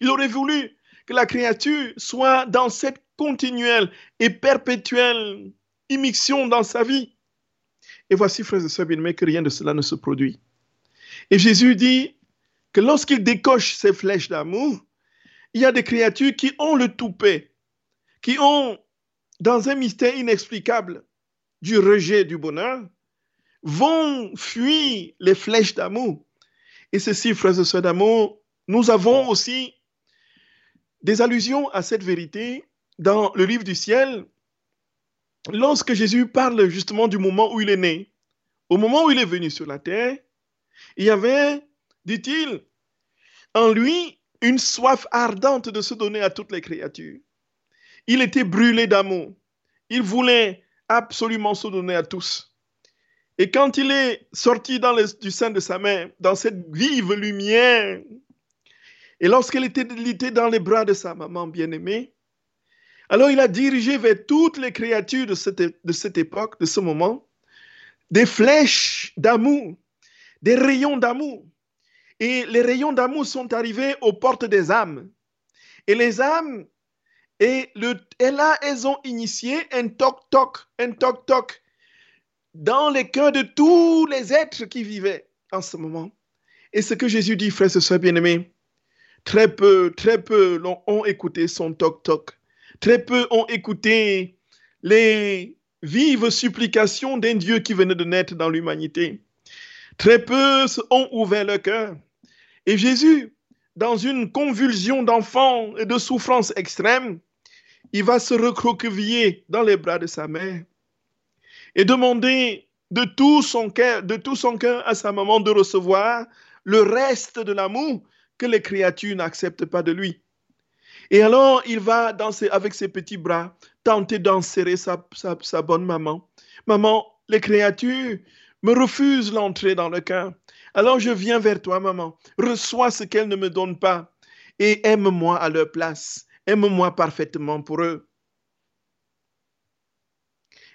Il 0.00 0.10
aurait 0.10 0.26
voulu 0.26 0.76
que 1.06 1.12
la 1.12 1.26
créature 1.26 1.92
soit 1.96 2.44
dans 2.46 2.68
cette 2.68 3.04
continuelle 3.16 3.92
et 4.18 4.30
perpétuelle 4.30 5.52
immixtion 5.90 6.48
dans 6.48 6.64
sa 6.64 6.82
vie. 6.82 7.14
Et 8.10 8.16
voici, 8.16 8.42
frères 8.42 8.64
et 8.64 8.68
sœurs 8.68 8.86
bien 8.86 9.12
que 9.12 9.24
rien 9.24 9.42
de 9.42 9.48
cela 9.48 9.74
ne 9.74 9.82
se 9.82 9.94
produit. 9.94 10.40
Et 11.30 11.38
Jésus 11.38 11.76
dit 11.76 12.16
que 12.72 12.80
lorsqu'il 12.80 13.22
décoche 13.22 13.74
ses 13.74 13.92
flèches 13.92 14.28
d'amour, 14.28 14.80
il 15.54 15.60
y 15.60 15.64
a 15.64 15.72
des 15.72 15.84
créatures 15.84 16.34
qui 16.34 16.52
ont 16.58 16.74
le 16.74 16.88
toupet, 16.88 17.54
qui 18.22 18.38
ont, 18.38 18.78
dans 19.40 19.68
un 19.68 19.74
mystère 19.74 20.16
inexplicable 20.16 21.04
du 21.60 21.78
rejet 21.78 22.24
du 22.24 22.38
bonheur, 22.38 22.82
vont 23.62 24.34
fuir 24.36 25.12
les 25.20 25.34
flèches 25.34 25.74
d'amour. 25.74 26.24
Et 26.92 26.98
ceci, 26.98 27.34
frères 27.34 27.58
et 27.58 27.64
sœurs 27.64 27.82
d'amour, 27.82 28.40
nous 28.68 28.90
avons 28.90 29.28
aussi 29.28 29.74
des 31.02 31.20
allusions 31.20 31.68
à 31.70 31.82
cette 31.82 32.02
vérité 32.02 32.64
dans 32.98 33.32
le 33.34 33.44
livre 33.44 33.64
du 33.64 33.74
ciel, 33.74 34.24
lorsque 35.50 35.92
Jésus 35.94 36.26
parle 36.26 36.68
justement 36.68 37.08
du 37.08 37.18
moment 37.18 37.52
où 37.52 37.60
il 37.60 37.70
est 37.70 37.76
né, 37.76 38.12
au 38.68 38.76
moment 38.76 39.04
où 39.04 39.10
il 39.10 39.18
est 39.18 39.24
venu 39.24 39.50
sur 39.50 39.66
la 39.66 39.78
terre, 39.78 40.16
il 40.96 41.04
y 41.04 41.10
avait, 41.10 41.62
dit-il, 42.04 42.62
en 43.54 43.70
lui 43.70 44.18
une 44.40 44.58
soif 44.58 45.06
ardente 45.10 45.68
de 45.68 45.80
se 45.80 45.94
donner 45.94 46.20
à 46.20 46.30
toutes 46.30 46.52
les 46.52 46.60
créatures. 46.60 47.20
Il 48.06 48.22
était 48.22 48.44
brûlé 48.44 48.86
d'amour. 48.86 49.34
Il 49.88 50.02
voulait 50.02 50.64
absolument 50.88 51.54
se 51.54 51.68
donner 51.68 51.94
à 51.94 52.02
tous. 52.02 52.52
Et 53.38 53.50
quand 53.50 53.76
il 53.76 53.90
est 53.90 54.26
sorti 54.32 54.80
du 55.20 55.30
sein 55.30 55.50
de 55.50 55.60
sa 55.60 55.78
mère, 55.78 56.10
dans 56.20 56.34
cette 56.34 56.66
vive 56.74 57.12
lumière, 57.12 58.00
et 59.20 59.28
lorsqu'elle 59.28 59.64
était, 59.64 59.86
était 60.06 60.30
dans 60.30 60.48
les 60.48 60.58
bras 60.58 60.84
de 60.84 60.92
sa 60.92 61.14
maman 61.14 61.46
bien-aimée, 61.46 62.12
alors 63.08 63.30
il 63.30 63.38
a 63.40 63.48
dirigé 63.48 63.98
vers 63.98 64.26
toutes 64.26 64.58
les 64.58 64.72
créatures 64.72 65.26
de 65.26 65.34
cette 65.92 66.18
époque, 66.18 66.58
de 66.60 66.66
ce 66.66 66.80
moment, 66.80 67.28
des 68.10 68.26
flèches 68.26 69.12
d'amour, 69.16 69.76
des 70.42 70.56
rayons 70.56 70.96
d'amour. 70.96 71.46
Et 72.22 72.46
les 72.46 72.62
rayons 72.62 72.92
d'amour 72.92 73.26
sont 73.26 73.52
arrivés 73.52 73.96
aux 74.00 74.12
portes 74.12 74.44
des 74.44 74.70
âmes. 74.70 75.10
Et 75.88 75.96
les 75.96 76.20
âmes, 76.20 76.66
et, 77.40 77.68
là, 78.20 78.56
elles 78.62 78.86
ont 78.86 78.98
initié 79.02 79.56
un 79.72 79.88
toc-toc, 79.88 80.58
un 80.78 80.92
toc-toc 80.92 81.60
dans 82.54 82.90
les 82.90 83.10
cœurs 83.10 83.32
de 83.32 83.42
tous 83.42 84.06
les 84.06 84.32
êtres 84.32 84.66
qui 84.66 84.84
vivaient 84.84 85.26
en 85.50 85.60
ce 85.60 85.76
moment. 85.76 86.12
Et 86.72 86.80
ce 86.80 86.94
que 86.94 87.08
Jésus 87.08 87.36
dit, 87.36 87.50
frères 87.50 87.76
et 87.76 87.80
sœurs 87.80 87.98
bien-aimés, 87.98 88.52
très 89.24 89.52
peu, 89.52 89.92
très 89.96 90.22
peu 90.22 90.62
ont 90.86 91.04
écouté 91.04 91.48
son 91.48 91.72
toc-toc. 91.74 92.38
Très 92.78 93.04
peu 93.04 93.26
ont 93.32 93.46
écouté 93.46 94.38
les 94.84 95.56
vives 95.82 96.30
supplications 96.30 97.18
d'un 97.18 97.34
Dieu 97.34 97.58
qui 97.58 97.74
venait 97.74 97.96
de 97.96 98.04
naître 98.04 98.36
dans 98.36 98.48
l'humanité. 98.48 99.24
Très 99.98 100.24
peu 100.24 100.66
ont 100.90 101.08
ouvert 101.10 101.44
le 101.44 101.58
cœur. 101.58 101.96
Et 102.66 102.78
Jésus, 102.78 103.34
dans 103.76 103.96
une 103.96 104.30
convulsion 104.30 105.02
d'enfant 105.02 105.76
et 105.76 105.86
de 105.86 105.98
souffrance 105.98 106.52
extrême, 106.56 107.18
il 107.92 108.04
va 108.04 108.18
se 108.18 108.34
recroqueviller 108.34 109.44
dans 109.48 109.62
les 109.62 109.76
bras 109.76 109.98
de 109.98 110.06
sa 110.06 110.28
mère 110.28 110.62
et 111.74 111.84
demander 111.84 112.68
de 112.90 113.04
tout 113.04 113.42
son 113.42 113.70
cœur, 113.70 114.02
de 114.02 114.16
tout 114.16 114.36
son 114.36 114.58
cœur 114.58 114.86
à 114.86 114.94
sa 114.94 115.12
maman 115.12 115.40
de 115.40 115.50
recevoir 115.50 116.26
le 116.64 116.82
reste 116.82 117.38
de 117.38 117.52
l'amour 117.52 118.02
que 118.38 118.46
les 118.46 118.60
créatures 118.60 119.16
n'acceptent 119.16 119.64
pas 119.64 119.82
de 119.82 119.92
lui. 119.92 120.20
Et 121.10 121.22
alors, 121.22 121.62
il 121.66 121.80
va 121.80 122.12
danser 122.12 122.48
avec 122.50 122.74
ses 122.74 122.88
petits 122.88 123.16
bras, 123.16 123.56
tenter 123.84 124.18
d'enserrer 124.18 124.76
sa, 124.76 125.06
sa, 125.12 125.62
bonne 125.62 125.84
maman. 125.84 126.28
Maman, 126.66 127.06
les 127.28 127.40
créatures 127.40 128.18
me 128.62 128.72
refusent 128.72 129.32
l'entrée 129.32 129.74
dans 129.74 129.88
le 129.88 130.00
cœur. 130.00 130.32
Alors 130.74 130.98
je 130.98 131.10
viens 131.10 131.38
vers 131.38 131.60
toi, 131.60 131.80
maman. 131.80 132.18
Reçois 132.38 132.90
ce 132.90 133.04
qu'elles 133.04 133.28
ne 133.28 133.36
me 133.36 133.50
donnent 133.50 133.78
pas 133.78 134.14
et 134.58 134.86
aime-moi 134.86 135.38
à 135.38 135.48
leur 135.48 135.70
place. 135.70 136.26
Aime-moi 136.46 136.96
parfaitement 136.96 137.62
pour 137.62 137.82
eux. 137.82 138.08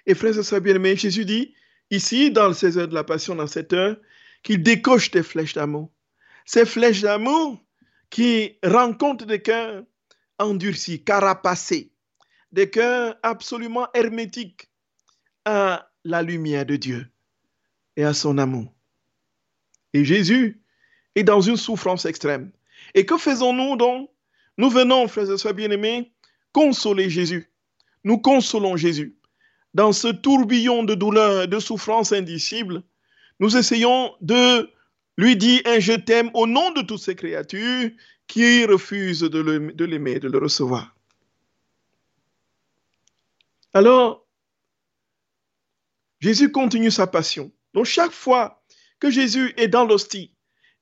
Et 0.06 0.16
frères 0.16 0.38
et 0.38 0.44
sœurs 0.44 0.62
bien-aimés, 0.62 0.96
Jésus 0.96 1.26
dit 1.26 1.54
ici, 1.90 2.32
dans 2.32 2.54
16 2.54 2.78
heures 2.78 2.88
de 2.88 2.94
la 2.94 3.04
Passion, 3.04 3.36
dans 3.36 3.48
cette 3.48 3.74
heure, 3.74 3.98
qu'il 4.44 4.64
décoche 4.64 5.12
des 5.12 5.24
flèches 5.24 5.54
d'amour. 5.54 5.92
Ces 6.46 6.66
flèches 6.66 7.02
d'amour 7.02 7.62
qui 8.10 8.58
rencontrent 8.64 9.26
des 9.26 9.42
cœurs 9.42 9.84
endurcis, 10.40 11.04
carapacés, 11.04 11.92
des 12.52 12.70
cœurs 12.70 13.18
absolument 13.24 13.88
hermétiques 13.94 14.70
à 15.44 15.90
la 16.06 16.22
lumière 16.22 16.66
de 16.66 16.78
Dieu 16.78 17.08
et 17.98 18.06
à 18.06 18.14
son 18.14 18.38
amour. 18.38 18.77
Et 19.94 20.06
Jésus 20.06 20.62
est 21.16 21.24
dans 21.24 21.42
une 21.42 21.58
souffrance 21.58 22.06
extrême. 22.06 22.52
Et 22.94 23.06
que 23.06 23.18
faisons-nous 23.18 23.78
donc? 23.78 24.10
Nous 24.58 24.70
venons, 24.70 25.08
frères 25.08 25.32
et 25.32 25.38
sœurs 25.38 25.54
bien-aimés, 25.54 26.12
consoler 26.52 27.10
Jésus. 27.10 27.52
Nous 28.04 28.18
consolons 28.18 28.76
Jésus. 28.76 29.16
Dans 29.74 29.92
ce 29.92 30.08
tourbillon 30.08 30.84
de 30.84 30.96
douleur 30.96 31.44
et 31.44 31.48
de 31.48 31.60
souffrance 31.60 32.12
indicible, 32.12 32.84
nous 33.40 33.56
essayons 33.56 34.16
de 34.22 34.70
lui 35.18 35.36
dire 35.36 35.62
un 35.66 35.80
je 35.80 35.94
t'aime 35.94 36.32
au 36.34 36.48
nom 36.48 36.72
de 36.72 36.82
toutes 36.82 37.02
ces 37.02 37.16
créatures 37.16 37.92
qui 38.28 38.66
refusent 38.66 39.22
de 39.22 39.84
l'aimer, 39.86 40.20
de 40.20 40.28
le 40.28 40.38
recevoir. 40.38 40.96
Alors, 43.74 44.26
Jésus 46.20 46.52
continue 46.52 46.90
sa 46.90 47.06
passion. 47.06 47.52
Donc 47.74 47.86
chaque 47.86 48.12
fois 48.12 48.57
que 49.00 49.10
Jésus 49.12 49.54
est 49.58 49.68
dans 49.68 49.86
l'hostie 49.86 50.34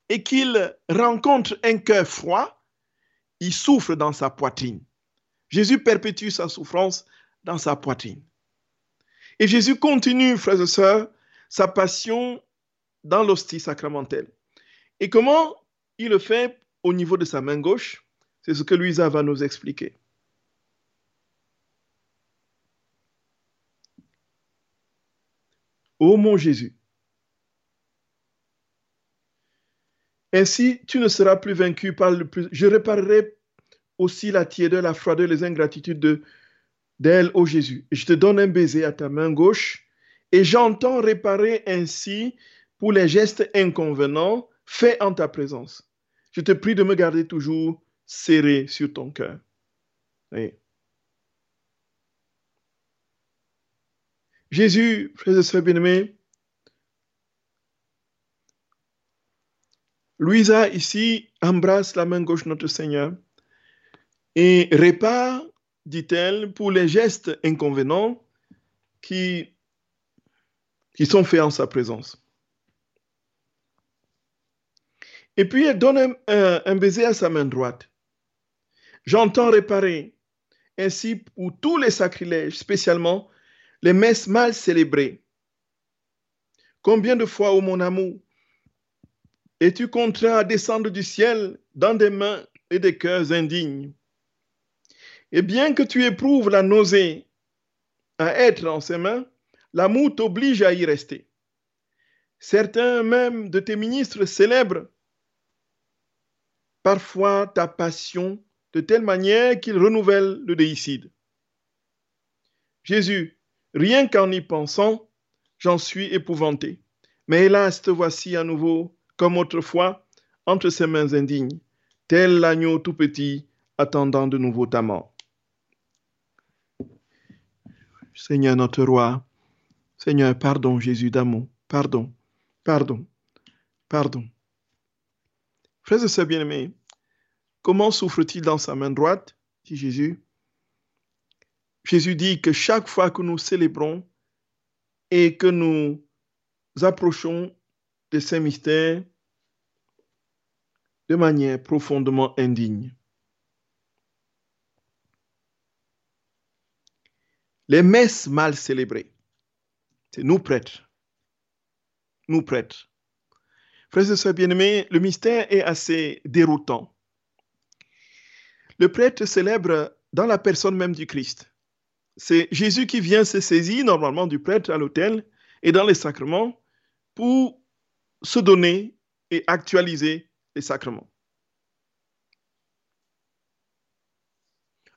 et 0.09 0.23
qu'il 0.23 0.75
rencontre 0.89 1.57
un 1.63 1.77
cœur 1.77 2.07
froid, 2.07 2.63
il 3.39 3.53
souffre 3.53 3.95
dans 3.95 4.13
sa 4.13 4.29
poitrine. 4.29 4.83
Jésus 5.49 5.83
perpétue 5.83 6.29
sa 6.29 6.49
souffrance 6.49 7.05
dans 7.43 7.57
sa 7.57 7.75
poitrine. 7.75 8.23
Et 9.39 9.47
Jésus 9.47 9.77
continue, 9.77 10.37
frères 10.37 10.61
et 10.61 10.67
sœurs, 10.67 11.09
sa 11.49 11.67
passion 11.67 12.41
dans 13.03 13.23
l'hostie 13.23 13.59
sacramentelle. 13.59 14.31
Et 14.99 15.09
comment 15.09 15.55
il 15.97 16.09
le 16.09 16.19
fait 16.19 16.59
au 16.83 16.93
niveau 16.93 17.17
de 17.17 17.25
sa 17.25 17.41
main 17.41 17.59
gauche? 17.59 18.05
C'est 18.41 18.53
ce 18.53 18.63
que 18.63 18.75
Louisa 18.75 19.09
va 19.09 19.23
nous 19.23 19.43
expliquer. 19.43 19.97
Ô 25.99 26.17
mon 26.17 26.37
Jésus, 26.37 26.75
ainsi 30.35 30.81
tu 30.85 30.99
ne 30.99 31.07
seras 31.07 31.37
plus 31.37 31.53
vaincu 31.53 31.93
par 31.93 32.11
le 32.11 32.25
plus. 32.27 32.47
Je 32.51 32.67
réparerai 32.67 33.37
aussi 33.97 34.31
la 34.31 34.45
tiédeur, 34.45 34.81
la 34.81 34.93
froideur, 34.93 35.27
les 35.27 35.43
ingratitudes 35.43 35.99
de 35.99 36.21
d'elle, 36.99 37.31
ô 37.33 37.45
Jésus. 37.45 37.85
je 37.91 38.05
te 38.05 38.13
donne 38.13 38.39
un 38.39 38.47
baiser 38.47 38.85
à 38.85 38.93
ta 38.93 39.09
main 39.09 39.29
gauche, 39.31 39.85
et 40.31 40.43
j'entends 40.43 41.01
réparer 41.01 41.63
ainsi 41.67 42.35
pour 42.77 42.93
les 42.93 43.07
gestes 43.07 43.49
inconvenants 43.53 44.49
faits 44.65 45.01
en 45.01 45.13
ta 45.13 45.27
présence. 45.27 45.89
Je 46.31 46.41
te 46.41 46.51
prie 46.51 46.75
de 46.75 46.83
me 46.83 46.95
garder 46.95 47.27
toujours 47.27 47.81
serré 48.05 48.67
sur 48.67 48.91
ton 48.93 49.11
cœur. 49.11 49.39
Jésus, 54.51 55.13
frères 55.15 55.37
et 55.37 55.43
sœurs 55.43 55.61
bien-aimés, 55.61 56.15
Louisa 60.17 60.69
ici 60.69 61.29
embrasse 61.41 61.95
la 61.95 62.05
main 62.05 62.21
gauche 62.21 62.43
de 62.43 62.49
notre 62.49 62.67
Seigneur 62.67 63.13
et 64.35 64.69
répare, 64.71 65.43
dit-elle, 65.85 66.53
pour 66.53 66.71
les 66.71 66.87
gestes 66.87 67.37
inconvénients 67.43 68.21
qui, 69.01 69.53
qui 70.95 71.05
sont 71.05 71.23
faits 71.23 71.41
en 71.41 71.49
sa 71.49 71.67
présence. 71.67 72.21
Et 75.37 75.45
puis 75.45 75.65
elle 75.65 75.79
donne 75.79 76.15
un, 76.27 76.61
un 76.65 76.75
baiser 76.75 77.05
à 77.05 77.13
sa 77.13 77.29
main 77.29 77.45
droite. 77.45 77.89
J'entends 79.05 79.51
réparer 79.51 80.15
ainsi 80.77 81.17
pour 81.17 81.51
tous 81.59 81.77
les 81.77 81.91
sacrilèges, 81.91 82.57
spécialement 82.57 83.29
les 83.81 83.93
messes 83.93 84.27
mal 84.27 84.53
célébrées. 84.53 85.23
Combien 86.81 87.15
de 87.15 87.25
fois, 87.25 87.53
ô 87.53 87.61
mon 87.61 87.79
amour, 87.79 88.19
es-tu 89.65 89.87
contraint 89.87 90.37
à 90.37 90.43
descendre 90.43 90.91
du 90.91 91.01
ciel 91.01 91.57
dans 91.73 91.95
des 91.95 92.11
mains 92.11 92.45
et 92.69 92.77
des 92.77 92.99
cœurs 92.99 93.31
indignes 93.31 93.93
Et 95.31 95.41
bien 95.41 95.73
que 95.73 95.81
tu 95.81 96.05
éprouves 96.05 96.49
la 96.49 96.61
nausée 96.61 97.25
à 98.19 98.27
être 98.39 98.67
en 98.67 98.79
ses 98.79 98.99
mains, 98.99 99.25
l'amour 99.73 100.15
t'oblige 100.15 100.61
à 100.61 100.71
y 100.71 100.85
rester. 100.85 101.27
Certains 102.37 103.01
même 103.01 103.49
de 103.49 103.59
tes 103.59 103.75
ministres 103.75 104.25
célèbrent 104.25 104.87
parfois 106.83 107.47
ta 107.47 107.67
passion 107.67 108.43
de 108.73 108.81
telle 108.81 109.01
manière 109.01 109.59
qu'ils 109.59 109.79
renouvellent 109.79 110.43
le 110.45 110.55
déicide. 110.55 111.11
Jésus, 112.83 113.39
rien 113.73 114.07
qu'en 114.07 114.31
y 114.31 114.41
pensant, 114.41 115.09
j'en 115.57 115.79
suis 115.79 116.05
épouvanté. 116.13 116.83
Mais 117.27 117.45
hélas, 117.45 117.81
te 117.81 117.89
voici 117.89 118.35
à 118.35 118.43
nouveau, 118.43 118.95
comme 119.17 119.37
autrefois, 119.37 120.07
entre 120.45 120.69
ses 120.69 120.87
mains 120.87 121.13
indignes, 121.13 121.59
tel 122.07 122.39
l'agneau 122.39 122.79
tout 122.79 122.93
petit 122.93 123.47
attendant 123.77 124.27
de 124.27 124.37
nouveau 124.37 124.67
ta 124.67 124.81
mort. 124.81 125.13
Seigneur 128.13 128.55
notre 128.55 128.83
roi, 128.83 129.25
Seigneur, 129.97 130.37
pardon 130.37 130.79
Jésus 130.79 131.11
d'amour, 131.11 131.47
pardon, 131.67 132.13
pardon, 132.63 133.05
pardon. 133.89 134.23
Frères 135.83 136.03
et 136.03 136.07
sœurs 136.07 136.25
bien-aimés, 136.25 136.71
comment 137.61 137.91
souffre-t-il 137.91 138.41
dans 138.41 138.57
sa 138.57 138.75
main 138.75 138.91
droite 138.91 139.35
dit 139.65 139.75
Jésus? 139.75 140.23
Jésus 141.83 142.15
dit 142.15 142.41
que 142.41 142.51
chaque 142.51 142.87
fois 142.87 143.11
que 143.11 143.21
nous 143.21 143.37
célébrons 143.37 144.07
et 145.11 145.37
que 145.37 145.47
nous 145.47 146.03
approchons 146.81 147.55
de 148.11 148.19
ces 148.19 148.39
mystères 148.39 149.03
de 151.09 151.15
manière 151.15 151.61
profondément 151.61 152.33
indigne. 152.39 152.95
Les 157.67 157.81
messes 157.81 158.27
mal 158.27 158.55
célébrées, 158.55 159.11
c'est 160.11 160.23
nous 160.23 160.39
prêtres. 160.39 160.89
Nous 162.27 162.41
prêtres. 162.41 162.89
Frères 163.89 164.11
et 164.11 164.15
sœurs 164.15 164.33
bien-aimés, 164.33 164.87
le 164.91 164.99
mystère 164.99 165.51
est 165.51 165.61
assez 165.61 166.21
déroutant. 166.25 166.95
Le 168.77 168.91
prêtre 168.91 169.25
célèbre 169.25 169.95
dans 170.13 170.25
la 170.25 170.37
personne 170.37 170.75
même 170.75 170.93
du 170.93 171.07
Christ. 171.07 171.51
C'est 172.17 172.47
Jésus 172.51 172.87
qui 172.87 172.99
vient 172.99 173.25
se 173.25 173.39
saisir 173.39 173.85
normalement 173.85 174.27
du 174.27 174.39
prêtre 174.39 174.71
à 174.71 174.77
l'autel 174.77 175.25
et 175.63 175.71
dans 175.71 175.85
les 175.85 175.93
sacrements 175.93 176.61
pour 177.13 177.61
se 178.25 178.39
donner 178.39 178.97
et 179.31 179.43
actualiser 179.47 180.29
les 180.55 180.61
sacrements. 180.61 181.11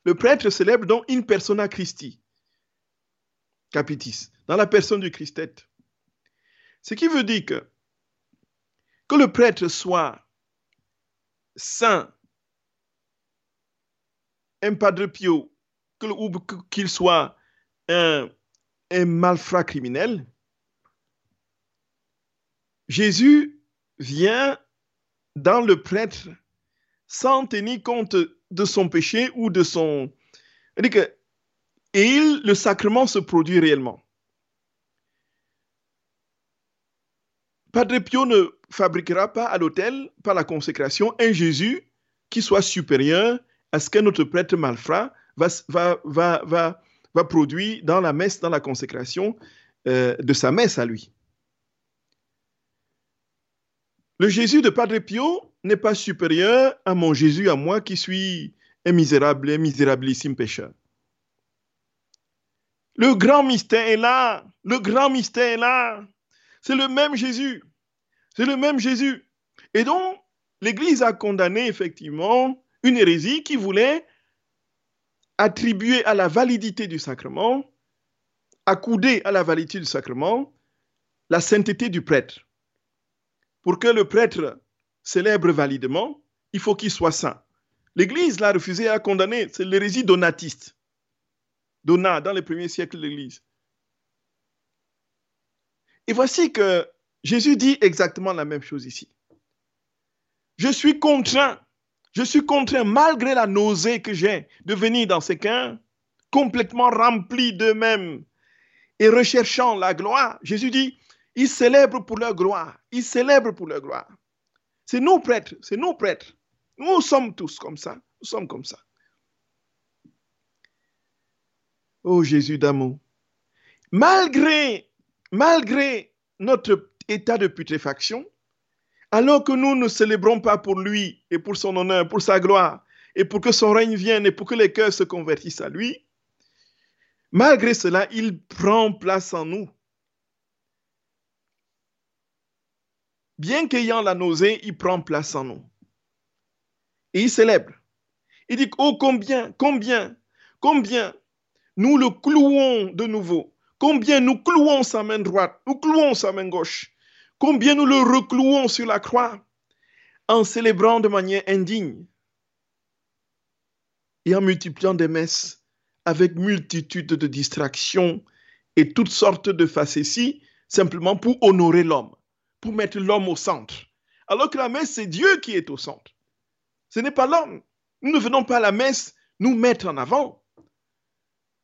Le 0.05 0.15
prêtre 0.15 0.51
célèbre 0.51 0.87
donc 0.87 1.05
in 1.11 1.23
persona 1.23 1.69
Christi, 1.69 2.23
capitis, 3.71 4.31
dans 4.47 4.57
la 4.57 4.67
personne 4.67 5.01
du 5.01 5.11
Christ. 5.11 5.69
Ce 6.83 6.95
qui 6.95 7.09
veut 7.09 7.25
dire 7.25 7.45
que 7.45 7.71
que 9.09 9.17
le 9.17 9.33
prêtre 9.33 9.69
soit 9.69 10.27
saint, 11.57 12.15
un 14.63 14.75
padre 14.75 15.07
pio, 15.07 15.53
ou 16.03 16.31
qu'il 16.71 16.89
soit 16.89 17.37
un 17.89 18.31
malfrat 18.91 19.65
criminel, 19.65 20.27
Jésus 22.89 23.61
vient 23.99 24.59
dans 25.37 25.61
le 25.61 25.83
prêtre 25.83 26.29
sans 27.07 27.47
tenir 27.47 27.83
compte 27.83 28.17
de 28.51 28.65
son 28.65 28.89
péché 28.89 29.31
ou 29.35 29.51
de 29.51 29.63
son... 29.63 30.13
Et 30.77 32.05
il, 32.05 32.43
le 32.45 32.55
sacrement 32.55 33.07
se 33.07 33.19
produit 33.19 33.59
réellement. 33.61 34.03
Padre 37.73 37.99
Pio 37.99 38.27
ne 38.27 38.51
fabriquera 38.71 39.33
pas 39.33 39.47
à 39.47 39.59
l'autel, 39.59 40.11
par 40.23 40.35
la 40.35 40.45
consécration, 40.45 41.15
un 41.19 41.33
Jésus 41.33 41.91
qui 42.31 42.43
soit 42.43 42.63
supérieur 42.63 43.39
à 43.73 43.81
ce 43.81 43.91
que 43.91 43.99
notre 43.99 44.25
prêtre 44.25 44.57
malfrat 44.57 45.13
va, 45.37 45.49
va, 45.69 46.01
va, 46.05 46.43
va, 46.45 46.83
va 47.15 47.25
produire 47.25 47.81
dans 47.85 48.01
la 48.01 48.13
messe, 48.13 48.41
dans 48.41 48.51
la 48.51 48.61
consécration 48.61 49.37
euh, 49.87 50.17
de 50.17 50.33
sa 50.33 50.53
messe 50.53 50.79
à 50.79 50.87
lui. 50.87 51.13
Le 54.21 54.29
Jésus 54.29 54.63
de 54.63 54.71
Padre 54.71 54.99
Pio 54.99 55.55
n'est 55.63 55.77
pas 55.77 55.95
supérieur 55.95 56.75
à 56.85 56.95
mon 56.95 57.15
Jésus, 57.15 57.49
à 57.49 57.55
moi 57.55 57.81
qui 57.81 57.97
suis 57.97 58.53
un 58.85 58.91
misérable, 58.91 59.51
un 59.51 59.59
misérabilissime 59.59 60.35
pécheur. 60.35 60.73
Le 62.97 63.15
grand 63.15 63.45
mystère 63.45 63.87
est 63.87 63.97
là. 63.97 64.45
Le 64.65 64.81
grand 64.81 65.09
mystère 65.09 65.53
est 65.53 65.57
là. 65.57 66.05
C'est 66.63 66.75
le 66.75 66.89
même 66.89 67.15
Jésus. 67.15 67.63
C'est 68.37 68.45
le 68.45 68.57
même 68.57 68.81
Jésus. 68.81 69.25
Et 69.73 69.85
donc, 69.85 70.19
l'Église 70.63 71.03
a 71.03 71.13
condamné 71.13 71.69
effectivement 71.69 72.61
une 72.83 72.97
hérésie 72.97 73.45
qui 73.45 73.55
voulait 73.55 74.05
attribuer 75.37 76.05
à 76.07 76.15
la 76.15 76.27
validité 76.27 76.89
du 76.89 76.99
sacrement, 76.99 77.71
accouder 78.67 79.23
à 79.25 79.31
la 79.31 79.45
validité 79.45 79.79
du 79.79 79.85
sacrement, 79.85 80.53
la 81.31 81.41
sainteté 81.41 81.89
du 81.89 82.03
prêtre. 82.03 82.48
Pour 83.69 83.79
que 83.79 83.89
le 83.89 84.09
prêtre 84.09 84.63
célèbre 85.03 85.53
validement, 85.53 86.23
il 86.55 86.59
faut 86.59 86.75
qu'il 86.75 86.91
soit 86.91 87.13
saint. 87.13 87.43
L'Église 87.97 88.41
l'a 88.41 88.53
refusé 88.53 88.85
et 88.85 88.89
a 88.89 88.99
condamné. 88.99 89.47
C'est 89.53 89.67
l'hérésie 89.67 90.05
donatiste. 90.05 90.75
Donat, 91.85 92.23
dans 92.23 92.33
les 92.33 92.41
premiers 92.41 92.69
siècles 92.69 92.97
de 92.97 93.03
l'Église. 93.03 93.43
Et 96.07 96.15
voici 96.15 96.51
que 96.51 96.89
Jésus 97.25 97.59
dit 97.59 97.77
exactement 97.83 98.33
la 98.33 98.47
même 98.47 98.63
chose 98.63 98.87
ici. 98.87 99.11
Je 100.57 100.73
suis 100.73 100.99
contraint, 100.99 101.61
je 102.13 102.23
suis 102.23 102.47
contraint, 102.47 102.85
malgré 102.85 103.35
la 103.35 103.47
nausée 103.47 104.01
que 104.01 104.15
j'ai, 104.15 104.49
de 104.65 104.75
venir 104.75 105.09
dans 105.09 105.21
ces 105.21 105.37
cas 105.37 105.79
complètement 106.31 106.89
remplis 106.89 107.53
d'eux-mêmes 107.53 108.25
et 108.99 109.11
recherchant 109.11 109.77
la 109.77 109.93
gloire. 109.93 110.39
Jésus 110.43 110.71
dit, 110.71 110.99
ils 111.39 111.49
célèbrent 111.49 112.05
pour 112.05 112.19
leur 112.19 112.35
gloire. 112.35 112.77
Ils 112.91 113.05
célèbrent 113.05 113.55
pour 113.55 113.69
leur 113.69 113.81
gloire. 113.81 114.09
C'est 114.87 114.99
nous 114.99 115.21
prêtres, 115.21 115.55
c'est 115.63 115.77
nous 115.77 115.95
prêtres. 115.95 116.35
Nous 116.79 117.01
sommes 117.01 117.33
tous 117.33 117.61
comme 117.61 117.77
ça. 117.77 117.95
Nous 118.21 118.27
sommes 118.27 118.49
comme 118.49 118.65
ça. 118.65 118.79
Oh 122.03 122.25
Jésus 122.25 122.59
d'amour. 122.59 122.99
Malgré, 123.93 124.91
malgré 125.31 126.13
notre 126.41 126.91
état 127.07 127.39
de 127.39 127.47
putréfaction, 127.47 128.27
alors 129.13 129.45
que 129.45 129.53
nous 129.53 129.77
ne 129.77 129.87
célébrons 129.87 130.41
pas 130.41 130.59
pour 130.59 130.81
lui 130.81 131.25
et 131.31 131.39
pour 131.39 131.57
son 131.57 131.77
honneur, 131.77 132.09
pour 132.09 132.21
sa 132.21 132.41
gloire, 132.41 132.85
et 133.15 133.25
pour 133.25 133.41
que 133.41 133.53
son 133.53 133.71
règne 133.71 133.95
vienne 133.95 134.27
et 134.27 134.33
pour 134.33 134.49
que 134.49 134.57
les 134.57 134.73
cœurs 134.73 134.93
se 134.93 135.05
convertissent 135.05 135.61
à 135.61 135.69
lui, 135.69 136.05
malgré 137.31 137.75
cela, 137.75 138.09
il 138.11 138.43
prend 138.43 138.93
place 138.93 139.33
en 139.35 139.45
nous. 139.45 139.71
Bien 143.39 143.69
qu'ayant 143.69 144.03
la 144.03 144.15
nausée, 144.15 144.61
il 144.65 144.77
prend 144.77 145.01
place 145.01 145.35
en 145.35 145.45
nous. 145.45 145.65
Et 147.15 147.23
il 147.23 147.31
célèbre. 147.31 147.73
Il 148.49 148.57
dit, 148.57 148.71
oh 148.79 148.97
combien, 148.99 149.53
combien, 149.53 150.17
combien 150.61 151.15
nous 151.77 151.97
le 151.97 152.11
clouons 152.11 152.93
de 152.93 153.07
nouveau, 153.07 153.55
combien 153.79 154.21
nous 154.21 154.39
clouons 154.43 154.83
sa 154.83 155.03
main 155.03 155.19
droite, 155.19 155.61
nous 155.67 155.77
clouons 155.77 156.15
sa 156.15 156.33
main 156.33 156.49
gauche, 156.49 156.93
combien 157.39 157.75
nous 157.75 157.87
le 157.87 157.97
reclouons 157.97 158.69
sur 158.69 158.87
la 158.87 159.01
croix 159.01 159.45
en 160.29 160.45
célébrant 160.45 161.01
de 161.01 161.09
manière 161.09 161.43
indigne. 161.47 162.05
et 164.25 164.35
en 164.35 164.43
multipliant 164.43 164.95
des 164.95 165.09
messes 165.09 165.65
avec 166.05 166.35
multitude 166.37 167.07
de 167.07 167.27
distractions 167.27 168.23
et 168.77 168.93
toutes 168.93 169.11
sortes 169.11 169.49
de 169.49 169.67
facéties, 169.67 170.43
simplement 170.69 171.17
pour 171.17 171.39
honorer 171.43 171.83
l'homme, 171.83 172.15
pour 172.61 172.73
mettre 172.73 172.99
l'homme 172.99 173.29
au 173.29 173.37
centre. 173.37 173.75
Alors 174.27 174.51
que 174.51 174.59
la 174.59 174.69
messe, 174.69 174.93
c'est 174.93 175.07
Dieu 175.07 175.39
qui 175.41 175.55
est 175.55 175.71
au 175.71 175.77
centre. 175.77 176.13
Ce 176.91 177.01
n'est 177.01 177.11
pas 177.11 177.27
l'homme. 177.27 177.63
Nous 178.03 178.13
ne 178.13 178.19
venons 178.19 178.45
pas 178.45 178.59
à 178.59 178.61
la 178.61 178.73
messe 178.73 179.15
nous 179.41 179.55
mettre 179.55 179.89
en 179.89 179.97
avant. 179.97 180.43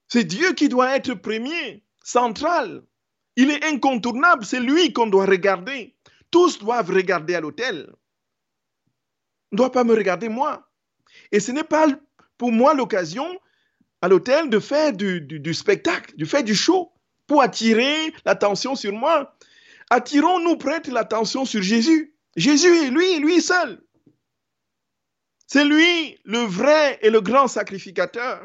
C'est 0.08 0.24
Dieu 0.24 0.52
qui 0.52 0.68
doit 0.68 0.96
être 0.96 1.14
premier, 1.14 1.84
central. 2.02 2.84
Il 3.36 3.50
est 3.50 3.64
incontournable, 3.64 4.44
c'est 4.44 4.60
lui 4.60 4.92
qu'on 4.92 5.06
doit 5.06 5.26
regarder. 5.26 5.96
Tous 6.30 6.58
doivent 6.58 6.90
regarder 6.90 7.34
à 7.34 7.40
l'autel. 7.40 7.92
On 9.50 9.56
ne 9.56 9.56
doit 9.56 9.72
pas 9.72 9.84
me 9.84 9.94
regarder 9.94 10.28
moi. 10.28 10.68
Et 11.32 11.40
ce 11.40 11.52
n'est 11.52 11.64
pas 11.64 11.86
pour 12.38 12.52
moi 12.52 12.74
l'occasion 12.74 13.26
à 14.02 14.08
l'hôtel 14.08 14.50
de 14.50 14.58
faire 14.58 14.92
du, 14.92 15.20
du, 15.20 15.54
spectacle, 15.54 16.14
de 16.16 16.24
faire 16.24 16.44
du 16.44 16.54
show 16.54 16.92
pour 17.26 17.40
attirer 17.40 18.12
l'attention 18.24 18.76
sur 18.76 18.92
moi. 18.92 19.34
Attirons-nous 19.90 20.56
prêtres 20.56 20.90
l'attention 20.90 21.44
sur 21.44 21.62
Jésus. 21.62 22.14
Jésus 22.36 22.74
est 22.84 22.90
lui, 22.90 23.18
lui 23.18 23.40
seul. 23.40 23.82
C'est 25.46 25.64
lui 25.64 26.18
le 26.24 26.38
vrai 26.38 26.98
et 27.02 27.10
le 27.10 27.20
grand 27.20 27.48
sacrificateur. 27.48 28.42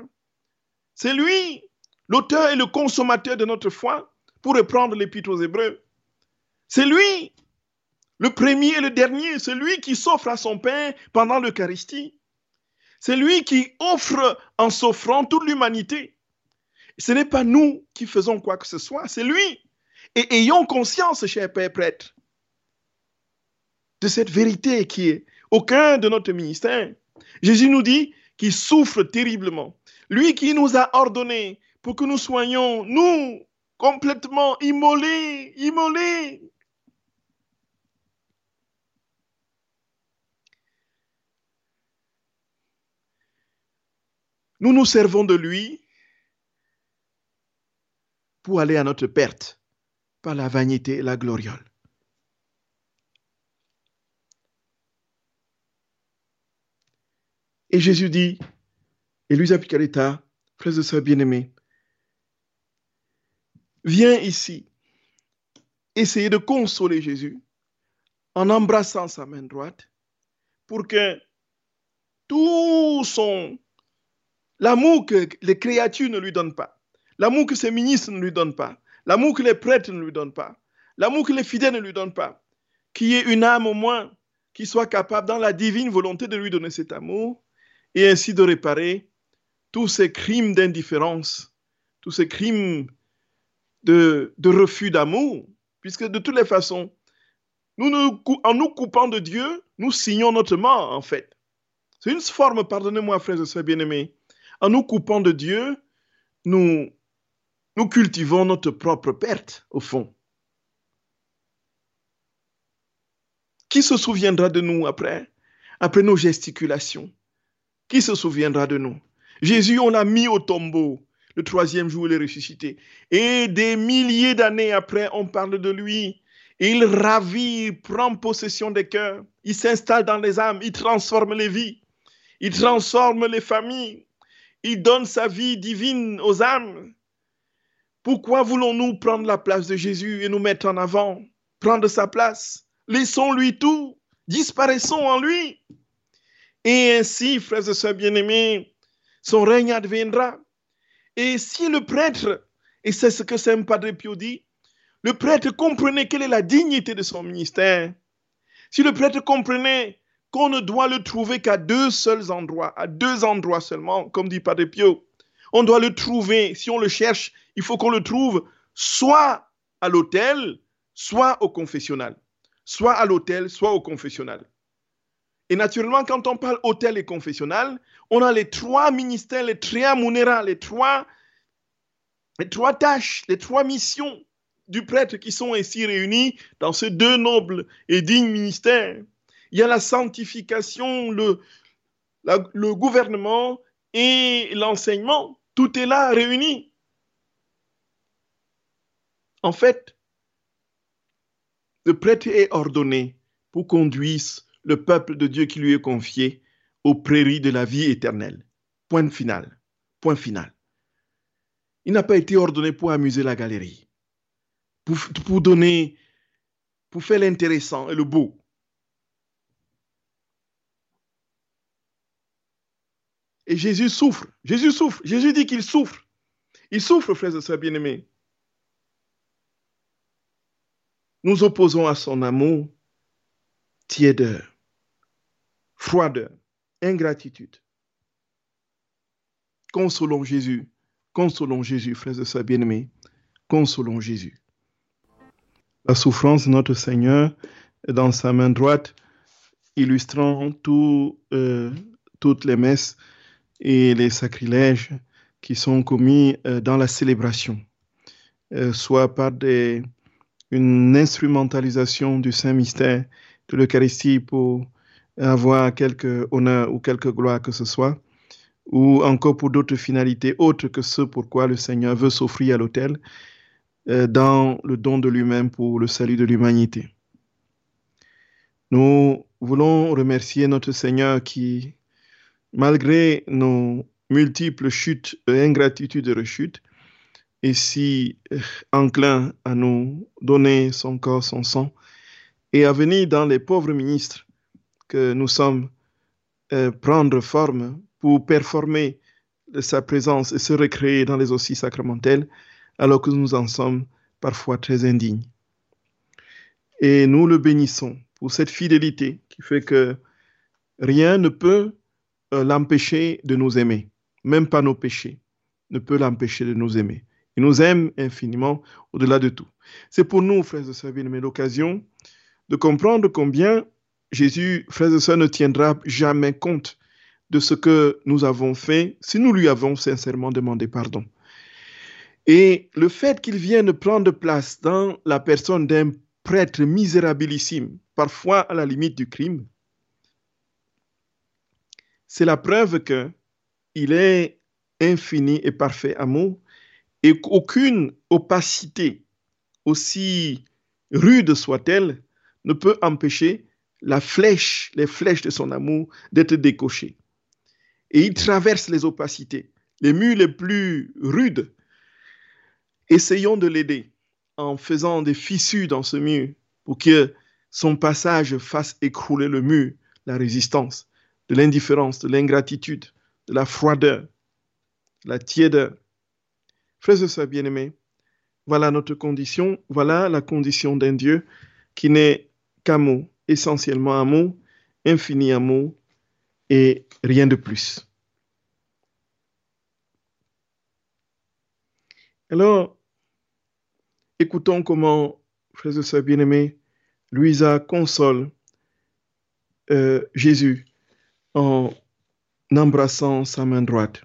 C'est 0.95 1.13
lui 1.13 1.63
l'auteur 2.07 2.49
et 2.49 2.55
le 2.55 2.65
consommateur 2.65 3.37
de 3.37 3.45
notre 3.45 3.69
foi, 3.69 4.13
pour 4.41 4.55
reprendre 4.55 4.95
l'épître 4.95 5.29
aux 5.29 5.41
Hébreux. 5.41 5.83
C'est 6.67 6.85
lui 6.85 7.33
le 8.17 8.31
premier 8.31 8.75
et 8.75 8.81
le 8.81 8.91
dernier, 8.91 9.39
c'est 9.39 9.55
lui 9.55 9.79
qui 9.79 9.95
s'offre 9.95 10.27
à 10.27 10.35
son 10.35 10.59
Père 10.59 10.93
pendant 11.13 11.39
l'Eucharistie. 11.39 12.15
C'est 12.99 13.15
lui 13.15 13.45
qui 13.45 13.71
offre 13.79 14.37
en 14.57 14.69
s'offrant 14.69 15.23
toute 15.23 15.45
l'humanité. 15.45 16.17
Ce 16.97 17.13
n'est 17.13 17.25
pas 17.25 17.45
nous 17.45 17.87
qui 17.93 18.05
faisons 18.05 18.41
quoi 18.41 18.57
que 18.57 18.67
ce 18.67 18.77
soit, 18.77 19.07
c'est 19.07 19.23
lui. 19.23 19.68
Et 20.15 20.33
ayons 20.35 20.65
conscience, 20.65 21.25
cher 21.25 21.51
Père 21.51 21.71
prêtre, 21.71 22.15
de 24.01 24.07
cette 24.07 24.29
vérité 24.29 24.87
qui 24.87 25.09
est 25.09 25.25
au 25.51 25.61
cœur 25.61 25.99
de 25.99 26.09
notre 26.09 26.31
ministère. 26.31 26.93
Jésus 27.41 27.69
nous 27.69 27.81
dit 27.81 28.13
qu'il 28.37 28.53
souffre 28.53 29.03
terriblement. 29.03 29.77
Lui 30.09 30.35
qui 30.35 30.53
nous 30.53 30.77
a 30.77 30.89
ordonné 30.95 31.59
pour 31.81 31.95
que 31.95 32.05
nous 32.05 32.17
soyons, 32.17 32.85
nous, 32.85 33.45
complètement 33.77 34.57
immolés, 34.59 35.53
immolés. 35.57 36.41
Nous 44.61 44.73
nous 44.73 44.85
servons 44.85 45.23
de 45.23 45.35
lui 45.35 45.81
pour 48.43 48.59
aller 48.59 48.75
à 48.75 48.83
notre 48.83 49.07
perte 49.07 49.58
par 50.21 50.35
la 50.35 50.47
vanité 50.47 50.97
et 50.97 51.01
la 51.01 51.17
gloriole. 51.17 51.63
Et 57.71 57.79
Jésus 57.79 58.09
dit, 58.09 58.39
et 59.29 59.35
lui 59.35 59.53
applique 59.53 59.73
l'état, 59.73 60.23
frères 60.57 60.77
et 60.77 60.83
sœurs 60.83 61.01
bien-aimés, 61.01 61.53
viens 63.83 64.19
ici, 64.19 64.67
essayer 65.95 66.29
de 66.29 66.37
consoler 66.37 67.01
Jésus 67.01 67.39
en 68.35 68.49
embrassant 68.49 69.07
sa 69.07 69.25
main 69.25 69.43
droite 69.43 69.89
pour 70.65 70.87
que 70.87 71.19
tout 72.27 73.03
son 73.03 73.59
l'amour 74.59 75.05
que 75.05 75.27
les 75.41 75.57
créatures 75.57 76.09
ne 76.09 76.19
lui 76.19 76.31
donnent 76.31 76.55
pas, 76.55 76.81
l'amour 77.17 77.45
que 77.45 77.55
ses 77.55 77.71
ministres 77.71 78.11
ne 78.11 78.19
lui 78.19 78.31
donnent 78.31 78.55
pas, 78.55 78.81
l'amour 79.09 79.33
que 79.33 79.41
les 79.41 79.55
prêtres 79.55 79.91
ne 79.91 79.99
lui 79.99 80.11
donnent 80.11 80.33
pas, 80.33 80.61
l'amour 80.97 81.25
que 81.25 81.33
les 81.33 81.43
fidèles 81.43 81.73
ne 81.73 81.79
lui 81.79 81.93
donnent 81.93 82.13
pas, 82.13 82.43
qu'il 82.93 83.07
y 83.07 83.15
ait 83.15 83.33
une 83.33 83.43
âme 83.43 83.65
au 83.65 83.73
moins 83.73 84.15
qui 84.53 84.67
soit 84.67 84.85
capable 84.85 85.27
dans 85.27 85.39
la 85.39 85.51
divine 85.51 85.89
volonté 85.89 86.27
de 86.27 86.37
lui 86.37 86.51
donner 86.51 86.69
cet 86.69 86.91
amour 86.91 87.43
et 87.95 88.07
ainsi 88.07 88.35
de 88.35 88.43
réparer 88.43 89.09
tous 89.71 89.87
ces 89.87 90.11
crimes 90.11 90.53
d'indifférence, 90.53 91.55
tous 92.01 92.11
ces 92.11 92.27
crimes 92.27 92.85
de, 93.81 94.31
refus 94.45 94.91
d'amour, 94.91 95.47
puisque 95.81 96.05
de 96.05 96.19
toutes 96.19 96.35
les 96.35 96.45
façons, 96.45 96.93
en 97.79 98.53
nous 98.53 98.69
coupant 98.75 99.07
de 99.07 99.17
Dieu, 99.17 99.63
nous 99.79 99.91
signons 99.91 100.31
notre 100.31 100.55
mort, 100.55 100.91
en 100.91 101.01
fait. 101.01 101.35
C'est 101.99 102.11
une 102.11 102.21
forme, 102.21 102.63
pardonnez-moi, 102.63 103.17
frères 103.19 103.41
et 103.41 103.45
sœurs 103.47 103.63
bien-aimés, 103.63 104.13
en 104.61 104.69
nous 104.69 104.83
coupant 104.83 105.19
de 105.19 105.31
Dieu, 105.31 105.77
nous, 106.45 106.91
nous 107.79 107.87
cultivons 107.87 108.43
notre 108.43 108.71
propre 108.71 109.13
perte, 109.13 109.65
au 109.69 109.79
fond. 109.79 110.13
Qui 113.69 113.81
se 113.81 113.95
souviendra 113.95 114.49
de 114.49 114.59
nous 114.59 114.85
après, 114.85 115.31
après 115.79 116.03
nos 116.03 116.17
gesticulations? 116.17 117.09
Qui 117.87 118.01
se 118.01 118.15
souviendra 118.15 118.67
de 118.67 118.77
nous? 118.77 118.99
Jésus, 119.41 119.79
on 119.79 119.91
l'a 119.91 120.03
mis 120.03 120.27
au 120.27 120.39
tombeau. 120.39 121.07
Le 121.37 121.43
troisième 121.45 121.87
jour, 121.87 122.07
il 122.07 122.11
est 122.11 122.17
ressuscité. 122.17 122.75
Et 123.11 123.47
des 123.47 123.77
milliers 123.77 124.35
d'années 124.35 124.73
après, 124.73 125.07
on 125.13 125.25
parle 125.25 125.57
de 125.57 125.69
lui. 125.69 126.21
Il 126.59 126.83
ravit, 126.83 127.71
prend 127.71 128.13
possession 128.13 128.71
des 128.71 128.89
cœurs. 128.89 129.23
Il 129.45 129.55
s'installe 129.55 130.03
dans 130.03 130.17
les 130.17 130.37
âmes. 130.37 130.59
Il 130.61 130.73
transforme 130.73 131.33
les 131.33 131.47
vies. 131.47 131.79
Il 132.41 132.51
transforme 132.51 133.25
les 133.27 133.39
familles. 133.39 134.05
Il 134.63 134.83
donne 134.83 135.05
sa 135.05 135.29
vie 135.29 135.57
divine 135.57 136.19
aux 136.19 136.43
âmes. 136.43 136.93
Pourquoi 138.03 138.43
voulons-nous 138.43 138.97
prendre 138.97 139.25
la 139.25 139.37
place 139.37 139.67
de 139.67 139.75
Jésus 139.75 140.23
et 140.23 140.29
nous 140.29 140.39
mettre 140.39 140.67
en 140.67 140.77
avant, 140.77 141.21
prendre 141.59 141.87
sa 141.87 142.07
place 142.07 142.65
Laissons-lui 142.87 143.59
tout. 143.59 143.99
Disparaissons 144.27 144.95
en 144.95 145.19
lui. 145.19 145.61
Et 146.63 146.97
ainsi, 146.99 147.39
frères 147.39 147.67
et 147.67 147.73
sœurs 147.73 147.93
bien-aimés, 147.93 148.75
son 149.21 149.43
règne 149.43 149.71
adviendra. 149.71 150.37
Et 151.15 151.37
si 151.37 151.69
le 151.69 151.85
prêtre, 151.85 152.47
et 152.83 152.91
c'est 152.91 153.11
ce 153.11 153.23
que 153.23 153.37
Saint 153.37 153.63
Padre 153.63 153.91
Pio 153.91 154.15
dit, 154.15 154.43
le 155.01 155.13
prêtre 155.13 155.51
comprenait 155.51 156.07
quelle 156.07 156.21
est 156.21 156.27
la 156.27 156.41
dignité 156.41 156.95
de 156.95 157.03
son 157.03 157.23
ministère, 157.23 157.93
si 158.71 158.83
le 158.83 158.93
prêtre 158.93 159.19
comprenait 159.21 159.99
qu'on 160.31 160.49
ne 160.49 160.59
doit 160.59 160.87
le 160.87 161.03
trouver 161.03 161.39
qu'à 161.39 161.57
deux 161.57 161.89
seuls 161.89 162.31
endroits, 162.31 162.73
à 162.79 162.87
deux 162.87 163.23
endroits 163.23 163.61
seulement, 163.61 164.09
comme 164.09 164.29
dit 164.29 164.39
Padre 164.39 164.65
Pio, 164.65 165.05
on 165.53 165.63
doit 165.63 165.79
le 165.79 165.93
trouver, 165.93 166.55
si 166.55 166.69
on 166.69 166.77
le 166.77 166.87
cherche, 166.87 167.31
il 167.55 167.63
faut 167.63 167.77
qu'on 167.77 167.89
le 167.89 168.03
trouve 168.03 168.47
soit 168.73 169.49
à 169.81 169.89
l'hôtel, 169.89 170.59
soit 170.93 171.41
au 171.41 171.49
confessionnal. 171.49 172.15
Soit 172.65 172.93
à 172.93 173.05
l'hôtel, 173.05 173.49
soit 173.49 173.71
au 173.71 173.81
confessionnal. 173.81 174.45
Et 175.49 175.55
naturellement, 175.55 176.03
quand 176.03 176.27
on 176.27 176.37
parle 176.37 176.59
hôtel 176.63 176.97
et 176.97 177.05
confessionnal, 177.05 177.79
on 178.11 178.21
a 178.21 178.31
les 178.31 178.49
trois 178.49 178.91
ministères, 178.91 179.43
les 179.43 179.59
trois 179.59 179.95
les 180.43 180.59
trois, 180.59 181.07
les 182.37 182.49
trois 182.49 182.73
tâches, 182.73 183.23
les 183.27 183.37
trois 183.37 183.63
missions 183.63 184.23
du 184.67 184.85
prêtre 184.85 185.17
qui 185.17 185.31
sont 185.31 185.55
ainsi 185.55 185.85
réunis 185.87 186.37
dans 186.59 186.73
ces 186.73 186.91
deux 186.91 187.17
nobles 187.17 187.65
et 187.87 188.03
dignes 188.03 188.29
ministères. 188.29 189.01
Il 189.51 189.57
y 189.57 189.63
a 189.63 189.67
la 189.67 189.79
sanctification, 189.79 191.09
le 191.09 192.75
gouvernement 192.75 193.59
et 193.93 194.51
l'enseignement. 194.53 195.38
Tout 195.59 195.77
est 195.77 195.85
là 195.85 196.11
réuni. 196.11 196.71
En 199.43 199.51
fait, 199.51 199.97
le 201.83 201.99
prêtre 201.99 202.29
est 202.29 202.47
ordonné 202.51 203.19
pour 203.51 203.67
conduire 203.67 204.21
le 204.63 204.85
peuple 204.85 205.17
de 205.17 205.27
Dieu 205.27 205.47
qui 205.47 205.59
lui 205.59 205.73
est 205.73 205.81
confié 205.81 206.41
aux 206.85 206.95
prairies 206.95 207.41
de 207.41 207.49
la 207.49 207.65
vie 207.65 207.91
éternelle. 207.91 208.47
Point 208.87 209.09
final. 209.09 209.59
Point 209.99 210.15
final. 210.15 210.55
Il 211.83 211.91
n'a 211.91 212.03
pas 212.03 212.15
été 212.15 212.37
ordonné 212.37 212.71
pour 212.71 212.93
amuser 212.93 213.23
la 213.23 213.35
galerie, 213.35 213.89
pour, 214.85 214.97
pour 215.25 215.41
donner, 215.41 215.97
pour 216.89 217.03
faire 217.03 217.19
l'intéressant 217.19 217.89
et 217.89 217.95
le 217.95 218.05
beau. 218.05 218.39
Et 223.49 223.57
Jésus 223.57 223.89
souffre. 223.89 224.27
Jésus 224.43 224.71
souffre. 224.71 225.01
Jésus 225.03 225.33
dit 225.33 225.47
qu'il 225.47 225.63
souffre. 225.63 226.05
Il 226.69 226.81
souffre, 226.81 227.15
frères 227.15 227.35
et 227.35 227.41
sœurs 227.41 227.57
bien-aimés. 227.57 228.07
Nous 231.23 231.43
opposons 231.43 231.87
à 231.87 231.95
son 231.95 232.21
amour 232.21 232.69
tièdeur, 233.87 234.55
froideur, 235.75 236.29
ingratitude. 236.83 237.57
Consolons 239.73 240.23
Jésus, 240.23 240.69
consolons 241.11 241.63
Jésus, 241.63 241.95
frères 241.95 242.19
et 242.19 242.25
sœurs 242.25 242.43
bien-aimés, 242.43 242.87
consolons 243.47 243.99
Jésus. 243.99 244.37
La 245.85 245.95
souffrance 245.95 246.45
de 246.45 246.51
notre 246.51 246.75
Seigneur 246.75 247.35
dans 247.87 248.11
sa 248.11 248.31
main 248.31 248.51
droite, 248.51 248.95
illustrant 249.75 250.51
euh, 251.33 251.71
toutes 252.19 252.45
les 252.45 252.55
messes 252.55 252.95
et 253.59 253.93
les 253.93 254.09
sacrilèges 254.09 254.91
qui 255.41 255.55
sont 255.55 255.83
commis 255.83 256.37
euh, 256.45 256.61
dans 256.61 256.77
la 256.77 256.87
célébration, 256.87 257.59
euh, 258.53 258.73
soit 258.73 259.13
par 259.15 259.31
une 260.51 260.97
instrumentalisation 260.97 262.19
du 262.19 262.31
Saint-Mystère 262.31 263.05
de 263.47 263.57
l'Eucharistie 263.57 264.19
pour 264.19 264.65
avoir 265.17 265.73
quelque 265.73 266.27
honneur 266.31 266.71
ou 266.73 266.79
quelque 266.79 267.09
gloire 267.09 267.41
que 267.41 267.51
ce 267.51 267.65
soit, 267.65 267.99
ou 268.65 269.03
encore 269.03 269.35
pour 269.37 269.49
d'autres 269.49 269.75
finalités 269.75 270.35
autres 270.37 270.67
que 270.67 270.81
ce 270.81 271.01
pourquoi 271.01 271.47
le 271.47 271.57
Seigneur 271.57 271.95
veut 271.95 272.09
s'offrir 272.09 272.55
à 272.55 272.57
l'autel 272.57 272.97
euh, 273.89 274.07
dans 274.07 274.59
le 274.63 274.77
don 274.77 274.99
de 274.99 275.09
lui-même 275.09 275.49
pour 275.49 275.79
le 275.79 275.87
salut 275.87 276.15
de 276.15 276.23
l'humanité. 276.23 276.93
Nous 278.71 279.25
voulons 279.41 279.89
remercier 279.91 280.47
notre 280.47 280.71
Seigneur 280.71 281.23
qui, 281.23 281.73
malgré 282.53 283.23
nos 283.27 283.85
multiples 284.09 284.69
chutes 284.69 285.15
et 285.27 285.41
ingratitudes 285.41 286.07
et 286.07 286.13
rechutes, 286.13 286.61
est 287.43 287.53
si 287.53 288.17
euh, 288.33 288.39
enclin 288.71 289.33
à 289.45 289.55
nous 289.55 290.07
donner 290.21 290.71
son 290.71 290.97
corps, 290.97 291.23
son 291.23 291.43
sang, 291.43 291.73
et 292.51 292.65
à 292.65 292.73
venir 292.73 293.07
dans 293.07 293.25
les 293.25 293.39
pauvres 293.39 293.73
ministres 293.73 294.25
que 294.87 295.13
nous 295.13 295.27
sommes 295.27 295.69
euh, 296.51 296.71
prendre 296.71 297.21
forme 297.21 297.79
pour 297.99 298.25
performer 298.25 298.99
sa 299.61 299.81
présence 299.81 300.31
et 300.31 300.39
se 300.39 300.53
recréer 300.53 301.05
dans 301.05 301.17
les 301.17 301.31
ossis 301.31 301.55
sacramentels, 301.55 302.27
alors 302.77 303.01
que 303.01 303.09
nous 303.09 303.33
en 303.33 303.47
sommes 303.47 303.85
parfois 304.19 304.57
très 304.57 304.85
indignes. 304.85 305.23
Et 306.81 307.07
nous 307.07 307.27
le 307.27 307.37
bénissons 307.37 307.97
pour 308.15 308.31
cette 308.31 308.49
fidélité 308.49 309.21
qui 309.29 309.41
fait 309.41 309.61
que 309.61 309.97
rien 310.79 311.17
ne 311.17 311.29
peut 311.29 311.75
l'empêcher 312.31 313.21
de 313.23 313.35
nous 313.35 313.57
aimer, 313.57 313.89
même 314.23 314.47
pas 314.47 314.61
nos 314.61 314.75
péchés 314.75 315.19
ne 315.69 315.79
peut 315.79 315.97
l'empêcher 315.97 316.45
de 316.45 316.53
nous 316.53 316.77
aimer. 316.77 317.03
Il 317.37 317.43
nous 317.43 317.61
aime 317.61 317.91
infiniment 317.97 318.61
au-delà 318.91 319.19
de 319.19 319.29
tout. 319.29 319.47
C'est 319.89 320.03
pour 320.03 320.21
nous, 320.21 320.43
frères 320.43 320.67
et 320.67 320.73
sœurs 320.73 320.93
l'occasion 320.95 321.83
de 322.49 322.55
comprendre 322.55 323.07
combien 323.07 323.65
Jésus, 324.11 324.65
frères 324.69 324.93
et 324.93 324.99
sœurs, 324.99 325.17
ne 325.17 325.27
tiendra 325.27 325.79
jamais 325.85 326.33
compte 326.33 326.77
de 327.29 327.39
ce 327.39 327.53
que 327.53 327.99
nous 328.05 328.23
avons 328.25 328.55
fait 328.55 328.97
si 329.01 329.19
nous 329.19 329.31
lui 329.31 329.47
avons 329.47 329.75
sincèrement 329.75 330.31
demandé 330.31 330.67
pardon. 330.67 331.05
Et 332.25 332.69
le 332.75 332.89
fait 332.89 333.21
qu'il 333.21 333.37
vienne 333.37 333.71
prendre 333.73 334.11
place 334.11 334.59
dans 334.61 334.97
la 335.05 335.19
personne 335.19 335.67
d'un 335.67 335.91
prêtre 336.23 336.63
misérabilissime, 336.63 337.77
parfois 337.95 338.41
à 338.41 338.53
la 338.53 338.65
limite 338.65 338.97
du 338.97 339.07
crime, 339.07 339.45
c'est 342.09 342.25
la 342.25 342.35
preuve 342.35 342.79
que 342.83 343.09
il 343.75 343.93
est 343.93 344.41
infini 344.81 345.39
et 345.43 345.51
parfait 345.51 345.95
amour 345.95 346.37
et 347.03 347.21
qu'aucune 347.21 347.93
opacité, 348.09 349.05
aussi 349.63 350.43
rude 350.91 351.33
soit-elle, 351.35 352.01
ne 352.45 352.53
peut 352.53 352.77
empêcher 352.81 353.45
la 353.81 354.01
flèche, 354.01 354.71
les 354.75 354.87
flèches 354.87 355.21
de 355.21 355.29
son 355.29 355.51
amour 355.51 355.87
d'être 356.11 356.33
décochées. 356.33 356.97
Et 357.91 358.01
il 358.01 358.15
traverse 358.15 358.69
les 358.69 358.85
opacités, 358.85 359.51
les 359.79 359.93
murs 359.93 360.17
les 360.17 360.27
plus 360.27 360.93
rudes. 360.99 361.53
Essayons 362.89 363.37
de 363.37 363.47
l'aider 363.47 363.91
en 364.35 364.57
faisant 364.57 365.03
des 365.03 365.13
fissures 365.13 365.67
dans 365.67 365.83
ce 365.83 365.97
mur 365.97 366.29
pour 366.63 366.79
que 366.79 367.13
son 367.51 367.75
passage 367.75 368.37
fasse 368.39 368.77
écrouler 368.81 369.27
le 369.27 369.41
mur, 369.41 369.71
la 370.07 370.17
résistance, 370.17 370.88
de 371.29 371.35
l'indifférence, 371.35 371.99
de 371.99 372.07
l'ingratitude, 372.07 372.85
de 373.27 373.33
la 373.33 373.45
froideur, 373.45 374.01
de 375.05 375.09
la 375.09 375.19
tièdeur. 375.19 375.73
Frères 376.79 377.03
et 377.03 377.07
sœurs 377.07 377.27
bien-aimés, 377.27 377.73
voilà 378.47 378.71
notre 378.71 378.95
condition, 378.95 379.59
voilà 379.69 380.09
la 380.09 380.21
condition 380.21 380.75
d'un 380.75 380.93
Dieu 380.93 381.25
qui 381.75 381.89
n'est 381.89 382.29
qu'amour, 382.63 383.07
essentiellement 383.27 383.99
amour, 383.99 384.35
infini 384.85 385.31
amour 385.31 385.75
et 386.49 386.87
rien 387.03 387.27
de 387.27 387.35
plus. 387.35 387.87
Alors, 392.31 392.77
écoutons 394.19 394.63
comment, 394.63 395.21
frères 395.53 395.77
et 395.77 395.83
sœurs 395.83 396.03
bien-aimés, 396.03 396.59
Louisa 397.11 397.59
console 397.59 398.31
euh, 399.71 400.05
Jésus 400.15 400.68
en 401.33 401.71
embrassant 402.55 403.25
sa 403.25 403.45
main 403.45 403.61
droite. 403.61 404.01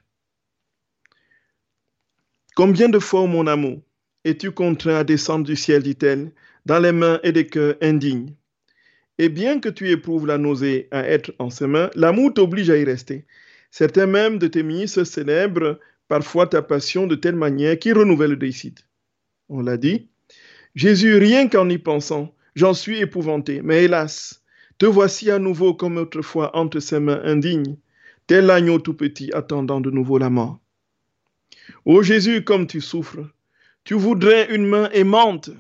Combien 2.54 2.88
de 2.88 2.98
fois, 2.98 3.26
mon 3.26 3.46
amour, 3.46 3.82
es-tu 4.24 4.50
contraint 4.52 4.96
à 4.96 5.04
descendre 5.04 5.44
du 5.44 5.56
ciel, 5.56 5.82
dit-elle, 5.82 6.32
dans 6.66 6.78
les 6.78 6.92
mains 6.92 7.20
et 7.22 7.32
des 7.32 7.46
cœurs 7.46 7.76
indignes? 7.82 8.34
Et 9.18 9.28
bien 9.28 9.60
que 9.60 9.68
tu 9.68 9.90
éprouves 9.90 10.26
la 10.26 10.38
nausée 10.38 10.88
à 10.90 11.06
être 11.08 11.34
en 11.38 11.50
ses 11.50 11.66
mains, 11.66 11.90
l'amour 11.94 12.34
t'oblige 12.34 12.70
à 12.70 12.76
y 12.76 12.84
rester. 12.84 13.26
Certains 13.70 14.06
même 14.06 14.38
de 14.38 14.46
tes 14.46 14.62
ministres 14.62 15.04
célèbrent 15.04 15.78
parfois 16.08 16.46
ta 16.46 16.62
passion 16.62 17.06
de 17.06 17.14
telle 17.14 17.36
manière 17.36 17.78
qu'il 17.78 17.98
renouvelle 17.98 18.30
le 18.30 18.36
décide. 18.36 18.80
On 19.48 19.60
l'a 19.60 19.76
dit. 19.76 20.08
Jésus, 20.74 21.16
rien 21.16 21.48
qu'en 21.48 21.68
y 21.68 21.78
pensant, 21.78 22.34
j'en 22.54 22.74
suis 22.74 22.98
épouvanté. 22.98 23.62
Mais 23.62 23.84
hélas, 23.84 24.43
te 24.78 24.86
voici 24.86 25.30
à 25.30 25.38
nouveau 25.38 25.74
comme 25.74 25.98
autrefois 25.98 26.56
entre 26.56 26.80
ses 26.80 27.00
mains 27.00 27.20
indignes, 27.24 27.76
tel 28.26 28.46
l'agneau 28.46 28.78
tout 28.78 28.94
petit 28.94 29.32
attendant 29.32 29.80
de 29.80 29.90
nouveau 29.90 30.18
la 30.18 30.30
mort. 30.30 30.58
Ô 31.84 32.02
Jésus, 32.02 32.44
comme 32.44 32.66
tu 32.66 32.80
souffres, 32.80 33.30
tu 33.84 33.94
voudrais 33.94 34.54
une 34.54 34.66
main 34.66 34.88
aimante 34.90 35.50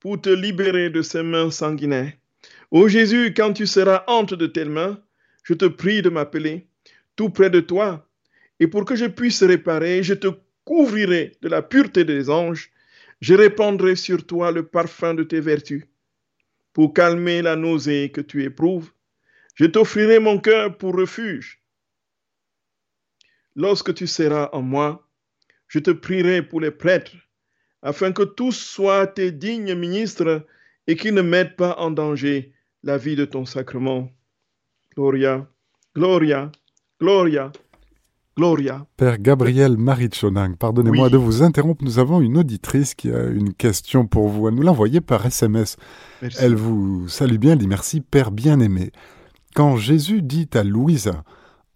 pour 0.00 0.20
te 0.20 0.30
libérer 0.30 0.90
de 0.90 1.02
ces 1.02 1.22
mains 1.22 1.50
sanguinaires. 1.50 2.12
Ô 2.70 2.88
Jésus, 2.88 3.34
quand 3.36 3.52
tu 3.52 3.66
seras 3.66 4.04
entre 4.06 4.36
de 4.36 4.46
telles 4.46 4.70
mains, 4.70 5.00
je 5.42 5.54
te 5.54 5.66
prie 5.66 6.02
de 6.02 6.10
m'appeler 6.10 6.66
tout 7.16 7.30
près 7.30 7.50
de 7.50 7.60
toi, 7.60 8.08
et 8.60 8.66
pour 8.66 8.84
que 8.84 8.96
je 8.96 9.06
puisse 9.06 9.42
réparer, 9.42 10.02
je 10.02 10.14
te 10.14 10.28
couvrirai 10.64 11.32
de 11.42 11.48
la 11.48 11.62
pureté 11.62 12.04
des 12.04 12.30
anges, 12.30 12.70
je 13.20 13.34
répandrai 13.34 13.96
sur 13.96 14.26
toi 14.26 14.50
le 14.50 14.64
parfum 14.64 15.14
de 15.14 15.22
tes 15.22 15.40
vertus 15.40 15.84
pour 16.76 16.92
calmer 16.92 17.40
la 17.40 17.56
nausée 17.56 18.10
que 18.10 18.20
tu 18.20 18.44
éprouves. 18.44 18.92
Je 19.54 19.64
t'offrirai 19.64 20.18
mon 20.18 20.38
cœur 20.38 20.76
pour 20.76 20.94
refuge. 20.94 21.62
Lorsque 23.54 23.94
tu 23.94 24.06
seras 24.06 24.50
en 24.52 24.60
moi, 24.60 25.08
je 25.68 25.78
te 25.78 25.90
prierai 25.90 26.42
pour 26.42 26.60
les 26.60 26.70
prêtres, 26.70 27.16
afin 27.80 28.12
que 28.12 28.24
tous 28.24 28.52
soient 28.52 29.06
tes 29.06 29.32
dignes 29.32 29.74
ministres 29.74 30.46
et 30.86 30.96
qu'ils 30.96 31.14
ne 31.14 31.22
mettent 31.22 31.56
pas 31.56 31.76
en 31.78 31.90
danger 31.90 32.52
la 32.82 32.98
vie 32.98 33.16
de 33.16 33.24
ton 33.24 33.46
sacrement. 33.46 34.12
Gloria, 34.94 35.50
Gloria, 35.94 36.52
Gloria. 37.00 37.52
Gloria. 38.38 38.84
Père 38.98 39.16
Gabriel 39.16 39.78
Marichonang, 39.78 40.56
pardonnez-moi 40.56 41.08
de 41.08 41.16
vous 41.16 41.42
interrompre. 41.42 41.82
Nous 41.82 41.98
avons 41.98 42.20
une 42.20 42.36
auditrice 42.36 42.94
qui 42.94 43.10
a 43.10 43.24
une 43.28 43.54
question 43.54 44.06
pour 44.06 44.28
vous. 44.28 44.46
Elle 44.46 44.56
nous 44.56 44.62
l'a 44.62 44.72
envoyée 44.72 45.00
par 45.00 45.24
SMS. 45.24 45.78
Elle 46.38 46.54
vous 46.54 47.08
salue 47.08 47.38
bien, 47.38 47.52
elle 47.52 47.58
dit 47.60 47.66
merci, 47.66 48.02
Père 48.02 48.30
bien-aimé. 48.30 48.92
Quand 49.54 49.78
Jésus 49.78 50.20
dit 50.20 50.50
à 50.52 50.64
Louisa, 50.64 51.24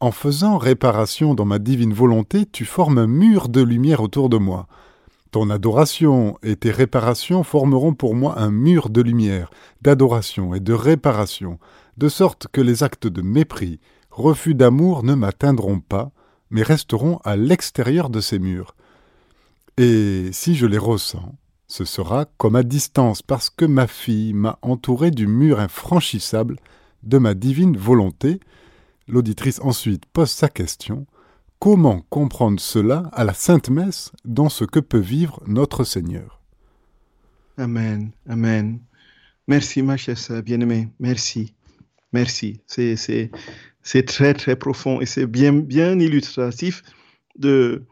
en 0.01 0.11
faisant 0.11 0.59
réparation 0.59 1.33
dans 1.33 1.47
ma 1.47 1.59
divine 1.59 1.95
volonté, 1.95 2.45
tu 2.45 2.67
formes 2.67 2.99
un 2.99 3.07
mur 3.07 3.49
de 3.49 3.63
lumière 3.63 4.03
autour 4.03 4.29
de 4.29 4.37
moi. 4.37 4.67
Ton 5.31 5.49
adoration 5.49 6.37
et 6.43 6.57
tes 6.57 6.73
réparations 6.73 7.43
formeront 7.43 7.95
pour 7.95 8.15
moi 8.15 8.39
un 8.39 8.51
mur 8.51 8.91
de 8.91 9.01
lumière, 9.01 9.49
d'adoration 9.81 10.55
et 10.55 10.61
de 10.61 10.75
réparation, 10.75 11.59
de 11.97 12.11
sorte 12.11 12.49
que 12.53 12.61
les 12.61 12.83
actes 12.83 13.07
de 13.07 13.23
mépris, 13.23 13.81
refus 14.11 14.55
d'amour 14.55 15.05
ne 15.05 15.15
m'atteindront 15.15 15.81
pas, 15.81 16.13
mais 16.51 16.63
resteront 16.63 17.19
à 17.25 17.37
l'extérieur 17.37 18.11
de 18.11 18.21
ces 18.21 18.39
murs. 18.39 18.75
Et 19.77 20.31
si 20.33 20.55
je 20.55 20.67
les 20.67 20.79
ressens, 20.79 21.35
ce 21.67 21.85
sera 21.85 22.27
comme 22.37 22.57
à 22.57 22.63
distance, 22.63 23.23
parce 23.23 23.49
que 23.49 23.65
ma 23.65 23.87
fille 23.87 24.33
m'a 24.35 24.59
entouré 24.63 25.11
du 25.11 25.27
mur 25.27 25.61
infranchissable 25.61 26.57
de 27.03 27.19
ma 27.19 27.35
divine 27.35 27.77
volonté. 27.77 28.41
L'auditrice 29.07 29.61
ensuite 29.61 30.05
pose 30.07 30.31
sa 30.31 30.49
question. 30.49 31.07
Comment 31.61 32.03
comprendre 32.11 32.59
cela 32.59 33.11
à 33.13 33.23
la 33.25 33.35
Sainte 33.35 33.71
Messe 33.71 34.13
dans 34.25 34.49
ce 34.49 34.65
que 34.65 34.81
peut 34.81 34.99
vivre 34.99 35.43
notre 35.47 35.85
Seigneur? 35.85 36.41
Amen, 37.57 38.13
Amen. 38.29 38.81
Merci 39.47 39.83
ma 39.83 39.97
chère 39.97 40.17
bien-aimée, 40.43 40.89
merci, 41.01 41.55
merci. 42.13 42.63
C'est, 42.67 43.31
c'est 43.83 44.07
très 44.07 44.35
très 44.35 44.57
profond 44.57 45.01
et 45.01 45.07
c'est 45.07 45.27
bien, 45.27 45.53
bien 45.53 45.99
illustratif 45.99 46.83
de, 47.39 47.83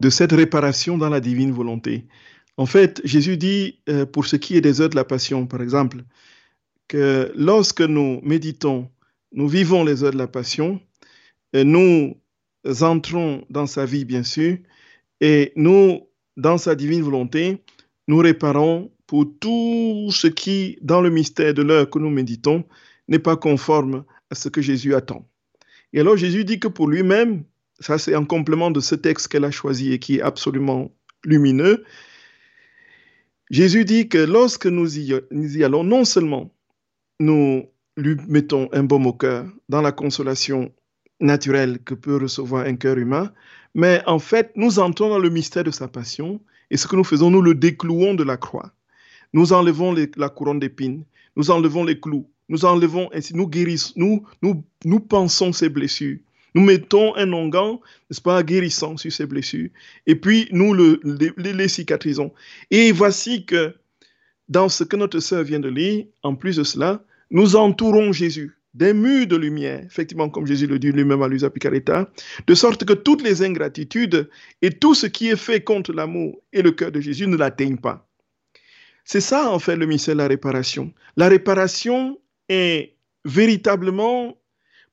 de 0.00 0.10
cette 0.10 0.32
réparation 0.32 0.98
dans 0.98 1.08
la 1.08 1.20
divine 1.20 1.52
volonté. 1.52 2.06
En 2.56 2.66
fait, 2.66 3.00
Jésus 3.04 3.36
dit, 3.36 3.80
euh, 3.88 4.04
pour 4.04 4.26
ce 4.26 4.36
qui 4.36 4.56
est 4.56 4.60
des 4.60 4.80
heures 4.80 4.90
de 4.90 4.96
la 4.96 5.04
passion, 5.04 5.46
par 5.46 5.62
exemple, 5.62 6.04
que 6.88 7.32
lorsque 7.34 7.80
nous 7.80 8.20
méditons, 8.22 8.90
nous 9.32 9.48
vivons 9.48 9.84
les 9.84 10.04
heures 10.04 10.12
de 10.12 10.18
la 10.18 10.26
passion, 10.26 10.80
euh, 11.56 11.64
nous 11.64 12.16
entrons 12.82 13.46
dans 13.48 13.66
sa 13.66 13.86
vie, 13.86 14.04
bien 14.04 14.22
sûr, 14.22 14.58
et 15.20 15.52
nous, 15.56 16.00
dans 16.36 16.58
sa 16.58 16.74
divine 16.74 17.02
volonté, 17.02 17.62
nous 18.08 18.18
réparons 18.18 18.90
pour 19.06 19.26
tout 19.40 20.08
ce 20.10 20.26
qui, 20.26 20.78
dans 20.82 21.00
le 21.00 21.10
mystère 21.10 21.54
de 21.54 21.62
l'heure 21.62 21.88
que 21.88 21.98
nous 21.98 22.10
méditons, 22.10 22.64
n'est 23.08 23.18
pas 23.18 23.36
conforme 23.36 24.04
ce 24.34 24.48
que 24.48 24.62
Jésus 24.62 24.94
attend. 24.94 25.28
Et 25.92 26.00
alors 26.00 26.16
Jésus 26.16 26.44
dit 26.44 26.60
que 26.60 26.68
pour 26.68 26.88
lui-même, 26.88 27.44
ça 27.80 27.98
c'est 27.98 28.14
un 28.14 28.24
complément 28.24 28.70
de 28.70 28.80
ce 28.80 28.94
texte 28.94 29.28
qu'elle 29.28 29.44
a 29.44 29.50
choisi 29.50 29.92
et 29.92 29.98
qui 29.98 30.18
est 30.18 30.22
absolument 30.22 30.90
lumineux, 31.24 31.84
Jésus 33.50 33.84
dit 33.84 34.08
que 34.08 34.18
lorsque 34.18 34.66
nous 34.66 34.96
y, 34.96 35.12
nous 35.32 35.58
y 35.58 35.64
allons, 35.64 35.82
non 35.82 36.04
seulement 36.04 36.54
nous 37.18 37.64
lui 37.96 38.16
mettons 38.28 38.68
un 38.72 38.84
baume 38.84 39.06
au 39.06 39.12
cœur 39.12 39.46
dans 39.68 39.82
la 39.82 39.90
consolation 39.90 40.72
naturelle 41.18 41.80
que 41.80 41.94
peut 41.94 42.16
recevoir 42.16 42.66
un 42.66 42.76
cœur 42.76 42.96
humain, 42.96 43.32
mais 43.74 44.02
en 44.06 44.18
fait, 44.18 44.52
nous 44.56 44.78
entrons 44.78 45.08
dans 45.08 45.18
le 45.18 45.28
mystère 45.30 45.64
de 45.64 45.70
sa 45.70 45.88
passion 45.88 46.40
et 46.70 46.76
ce 46.76 46.86
que 46.86 46.96
nous 46.96 47.04
faisons, 47.04 47.30
nous 47.30 47.42
le 47.42 47.54
déclouons 47.54 48.14
de 48.14 48.24
la 48.24 48.36
croix. 48.36 48.72
Nous 49.32 49.52
enlevons 49.52 49.94
la 50.16 50.28
couronne 50.28 50.60
d'épines, 50.60 51.04
nous 51.36 51.50
enlevons 51.50 51.84
les 51.84 52.00
clous, 52.00 52.30
nous 52.50 52.64
enlevons 52.64 53.08
ainsi, 53.14 53.34
nous 53.34 53.46
guérissons, 53.46 53.94
nous, 54.42 54.64
nous, 54.84 55.00
pensons 55.00 55.52
ces 55.52 55.68
blessures. 55.68 56.18
Nous 56.54 56.62
mettons 56.62 57.14
un 57.14 57.32
onguent, 57.32 57.78
n'est-ce 58.10 58.20
pas, 58.20 58.42
guérissant 58.42 58.96
sur 58.96 59.12
ces 59.12 59.24
blessures, 59.24 59.70
et 60.06 60.16
puis 60.16 60.48
nous 60.50 60.74
le, 60.74 61.00
les, 61.38 61.68
cicatrisons. 61.68 62.32
Et 62.72 62.90
voici 62.90 63.46
que 63.46 63.72
dans 64.48 64.68
ce 64.68 64.82
que 64.82 64.96
notre 64.96 65.20
sœur 65.20 65.44
vient 65.44 65.60
de 65.60 65.68
lire, 65.68 66.06
en 66.24 66.34
plus 66.34 66.56
de 66.56 66.64
cela, 66.64 67.04
nous 67.30 67.54
entourons 67.54 68.12
Jésus 68.12 68.56
des 68.74 68.92
murs 68.92 69.28
de 69.28 69.36
lumière, 69.36 69.84
effectivement, 69.84 70.28
comme 70.28 70.46
Jésus 70.46 70.66
le 70.66 70.80
dit 70.80 70.90
lui-même 70.90 71.22
à 71.22 71.28
Luisa 71.28 71.50
Picaretta, 71.50 72.10
de 72.46 72.54
sorte 72.54 72.84
que 72.84 72.92
toutes 72.92 73.22
les 73.22 73.42
ingratitudes 73.42 74.28
et 74.62 74.70
tout 74.70 74.94
ce 74.94 75.06
qui 75.06 75.28
est 75.28 75.36
fait 75.36 75.60
contre 75.62 75.92
l'amour 75.92 76.40
et 76.52 76.62
le 76.62 76.72
cœur 76.72 76.90
de 76.90 77.00
Jésus 77.00 77.28
ne 77.28 77.36
l'atteignent 77.36 77.78
pas. 77.78 78.08
C'est 79.04 79.20
ça, 79.20 79.52
en 79.52 79.58
fait, 79.58 79.76
le 79.76 79.86
mystère 79.86 80.14
de 80.14 80.20
la 80.20 80.28
réparation. 80.28 80.92
La 81.16 81.28
réparation 81.28 82.18
est 82.50 82.96
véritablement 83.24 84.36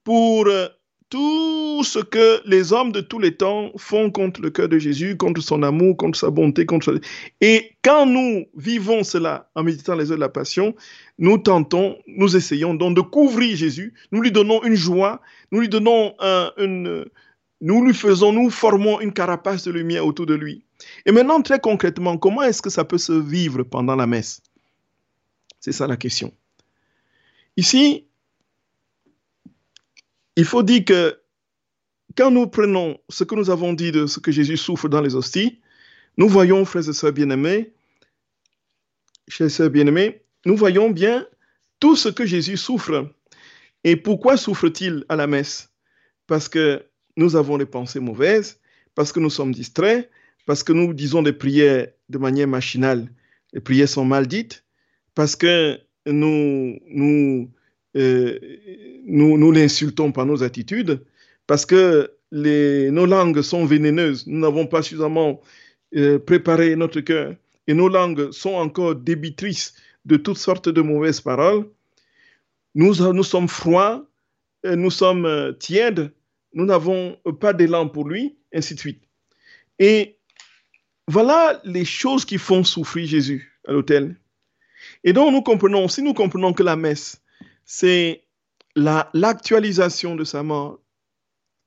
pour 0.04 0.48
euh, 0.48 0.68
tout 1.10 1.84
ce 1.84 2.00
que 2.00 2.42
les 2.46 2.72
hommes 2.74 2.92
de 2.92 3.02
tous 3.02 3.20
les 3.20 3.36
temps 3.36 3.72
font 3.78 4.12
contre 4.12 4.42
le 4.42 4.50
cœur 4.50 4.70
de 4.70 4.78
Jésus, 4.78 5.18
contre 5.18 5.42
son 5.42 5.64
amour, 5.64 5.98
contre 5.98 6.20
sa 6.20 6.30
bonté, 6.30 6.66
contre... 6.66 7.00
Et 7.42 7.72
quand 7.82 8.06
nous 8.06 8.46
vivons 8.56 9.04
cela 9.04 9.50
en 9.56 9.64
méditant 9.64 9.96
les 9.96 10.12
heures 10.12 10.18
de 10.18 10.22
la 10.22 10.30
passion, 10.30 10.76
nous 11.18 11.38
tentons, 11.38 11.98
nous 12.08 12.36
essayons 12.36 12.74
donc 12.74 12.96
de 12.96 13.02
couvrir 13.02 13.56
Jésus, 13.56 13.94
nous 14.12 14.22
lui 14.22 14.32
donnons 14.32 14.64
une 14.64 14.76
joie, 14.76 15.22
nous 15.52 15.60
lui 15.60 15.70
donnons 15.70 16.14
une... 16.58 17.06
Nous 17.60 17.84
lui 17.84 17.96
faisons, 17.96 18.32
nous 18.32 18.52
formons 18.52 19.00
une 19.00 19.12
carapace 19.12 19.64
de 19.64 19.72
lumière 19.72 20.06
autour 20.06 20.28
de 20.28 20.36
lui. 20.36 20.64
Et 21.08 21.12
maintenant, 21.12 21.42
très 21.42 21.60
concrètement, 21.60 22.16
comment 22.16 22.44
est-ce 22.44 22.62
que 22.62 22.70
ça 22.70 22.86
peut 22.86 23.00
se 23.00 23.14
vivre 23.14 23.64
pendant 23.64 23.96
la 23.96 24.06
messe? 24.06 24.42
C'est 25.60 25.72
ça 25.72 25.88
la 25.88 25.98
question. 25.98 26.32
Ici, 27.58 28.06
il 30.36 30.46
faut 30.46 30.62
dire 30.62 30.86
que 30.86 31.20
quand 32.16 32.30
nous 32.30 32.48
prenons 32.48 33.00
ce 33.10 33.24
que 33.24 33.34
nous 33.34 33.50
avons 33.50 33.74
dit 33.74 33.92
de 33.92 34.06
ce 34.06 34.20
que 34.20 34.32
Jésus 34.32 34.58
souffre 34.58 34.88
dans 34.88 35.02
les 35.02 35.16
hosties, 35.16 35.60
nous 36.18 36.30
voyons, 36.30 36.66
frères 36.66 36.88
et 36.88 36.94
sœurs 36.94 37.12
bien-aimés, 37.12 37.74
chers 39.28 39.52
sœurs 39.52 39.72
bien-aimés, 39.72 40.22
nous 40.46 40.56
voyons 40.56 40.92
bien 40.92 41.28
tout 41.80 41.96
ce 41.96 42.10
que 42.10 42.26
Jésus 42.26 42.58
souffre. 42.58 43.12
Et 43.84 43.96
pourquoi 43.96 44.38
souffre-t-il 44.38 45.06
à 45.10 45.16
la 45.16 45.28
messe? 45.28 45.72
Parce 46.28 46.50
que 46.50 46.86
nous 47.16 47.36
avons 47.36 47.58
des 47.58 47.66
pensées 47.66 48.00
mauvaises, 48.00 48.60
parce 48.96 49.12
que 49.12 49.20
nous 49.20 49.30
sommes 49.30 49.52
distraits, 49.52 50.10
parce 50.46 50.64
que 50.64 50.74
nous 50.74 50.94
disons 50.94 51.24
des 51.24 51.34
prières 51.34 51.88
de 52.10 52.18
manière 52.18 52.48
machinale. 52.48 53.12
Les 53.54 53.62
prières 53.62 53.90
sont 53.90 54.06
mal 54.06 54.28
dites, 54.28 54.64
parce 55.16 55.36
que 55.36 55.80
nous, 56.12 56.80
nous 56.88 57.50
euh, 57.98 58.38
nous, 59.06 59.38
nous 59.38 59.52
l'insultons 59.52 60.12
par 60.12 60.26
nos 60.26 60.44
attitudes, 60.44 61.02
parce 61.48 61.66
que 61.66 62.12
nos 62.32 63.06
langues 63.06 63.42
sont 63.42 63.66
vénéneuses. 63.66 64.28
Nous 64.28 64.40
n'avons 64.40 64.68
pas 64.68 64.82
suffisamment 64.82 65.42
euh, 65.96 66.20
préparé 66.20 66.76
notre 66.76 67.00
cœur. 67.02 67.36
Et 67.68 67.74
nos 67.74 67.90
langues 67.90 68.32
sont 68.32 68.54
encore 68.54 68.96
débitrices 68.96 69.74
de 70.06 70.18
toutes 70.18 70.38
sortes 70.38 70.70
de 70.70 70.82
mauvaises 70.82 71.22
paroles. 71.22 71.68
Nous, 72.76 72.96
nous 73.14 73.24
sommes 73.24 73.48
froids, 73.48 74.06
euh, 74.66 74.76
nous 74.76 74.92
sommes 74.92 75.56
tièdes, 75.60 76.12
nous 76.54 76.66
n'avons 76.66 77.18
pas 77.40 77.54
d'élan 77.54 77.88
pour 77.88 78.08
lui, 78.08 78.36
ainsi 78.54 78.76
de 78.76 78.80
suite. 78.80 79.02
Et 79.80 80.18
voilà 81.08 81.62
les 81.64 81.86
choses 81.86 82.26
qui 82.26 82.38
font 82.38 82.64
souffrir 82.64 83.08
Jésus 83.08 83.60
à 83.68 83.72
l'autel. 83.72 84.18
Et 85.08 85.14
donc 85.14 85.32
nous 85.32 85.42
comprenons, 85.42 85.88
si 85.88 86.02
nous 86.02 86.14
comprenons 86.14 86.52
que 86.52 86.64
la 86.64 86.76
messe, 86.76 87.22
c'est 87.64 88.26
l'actualisation 88.76 90.18
de 90.18 90.26
sa 90.26 90.44
mort, 90.44 90.82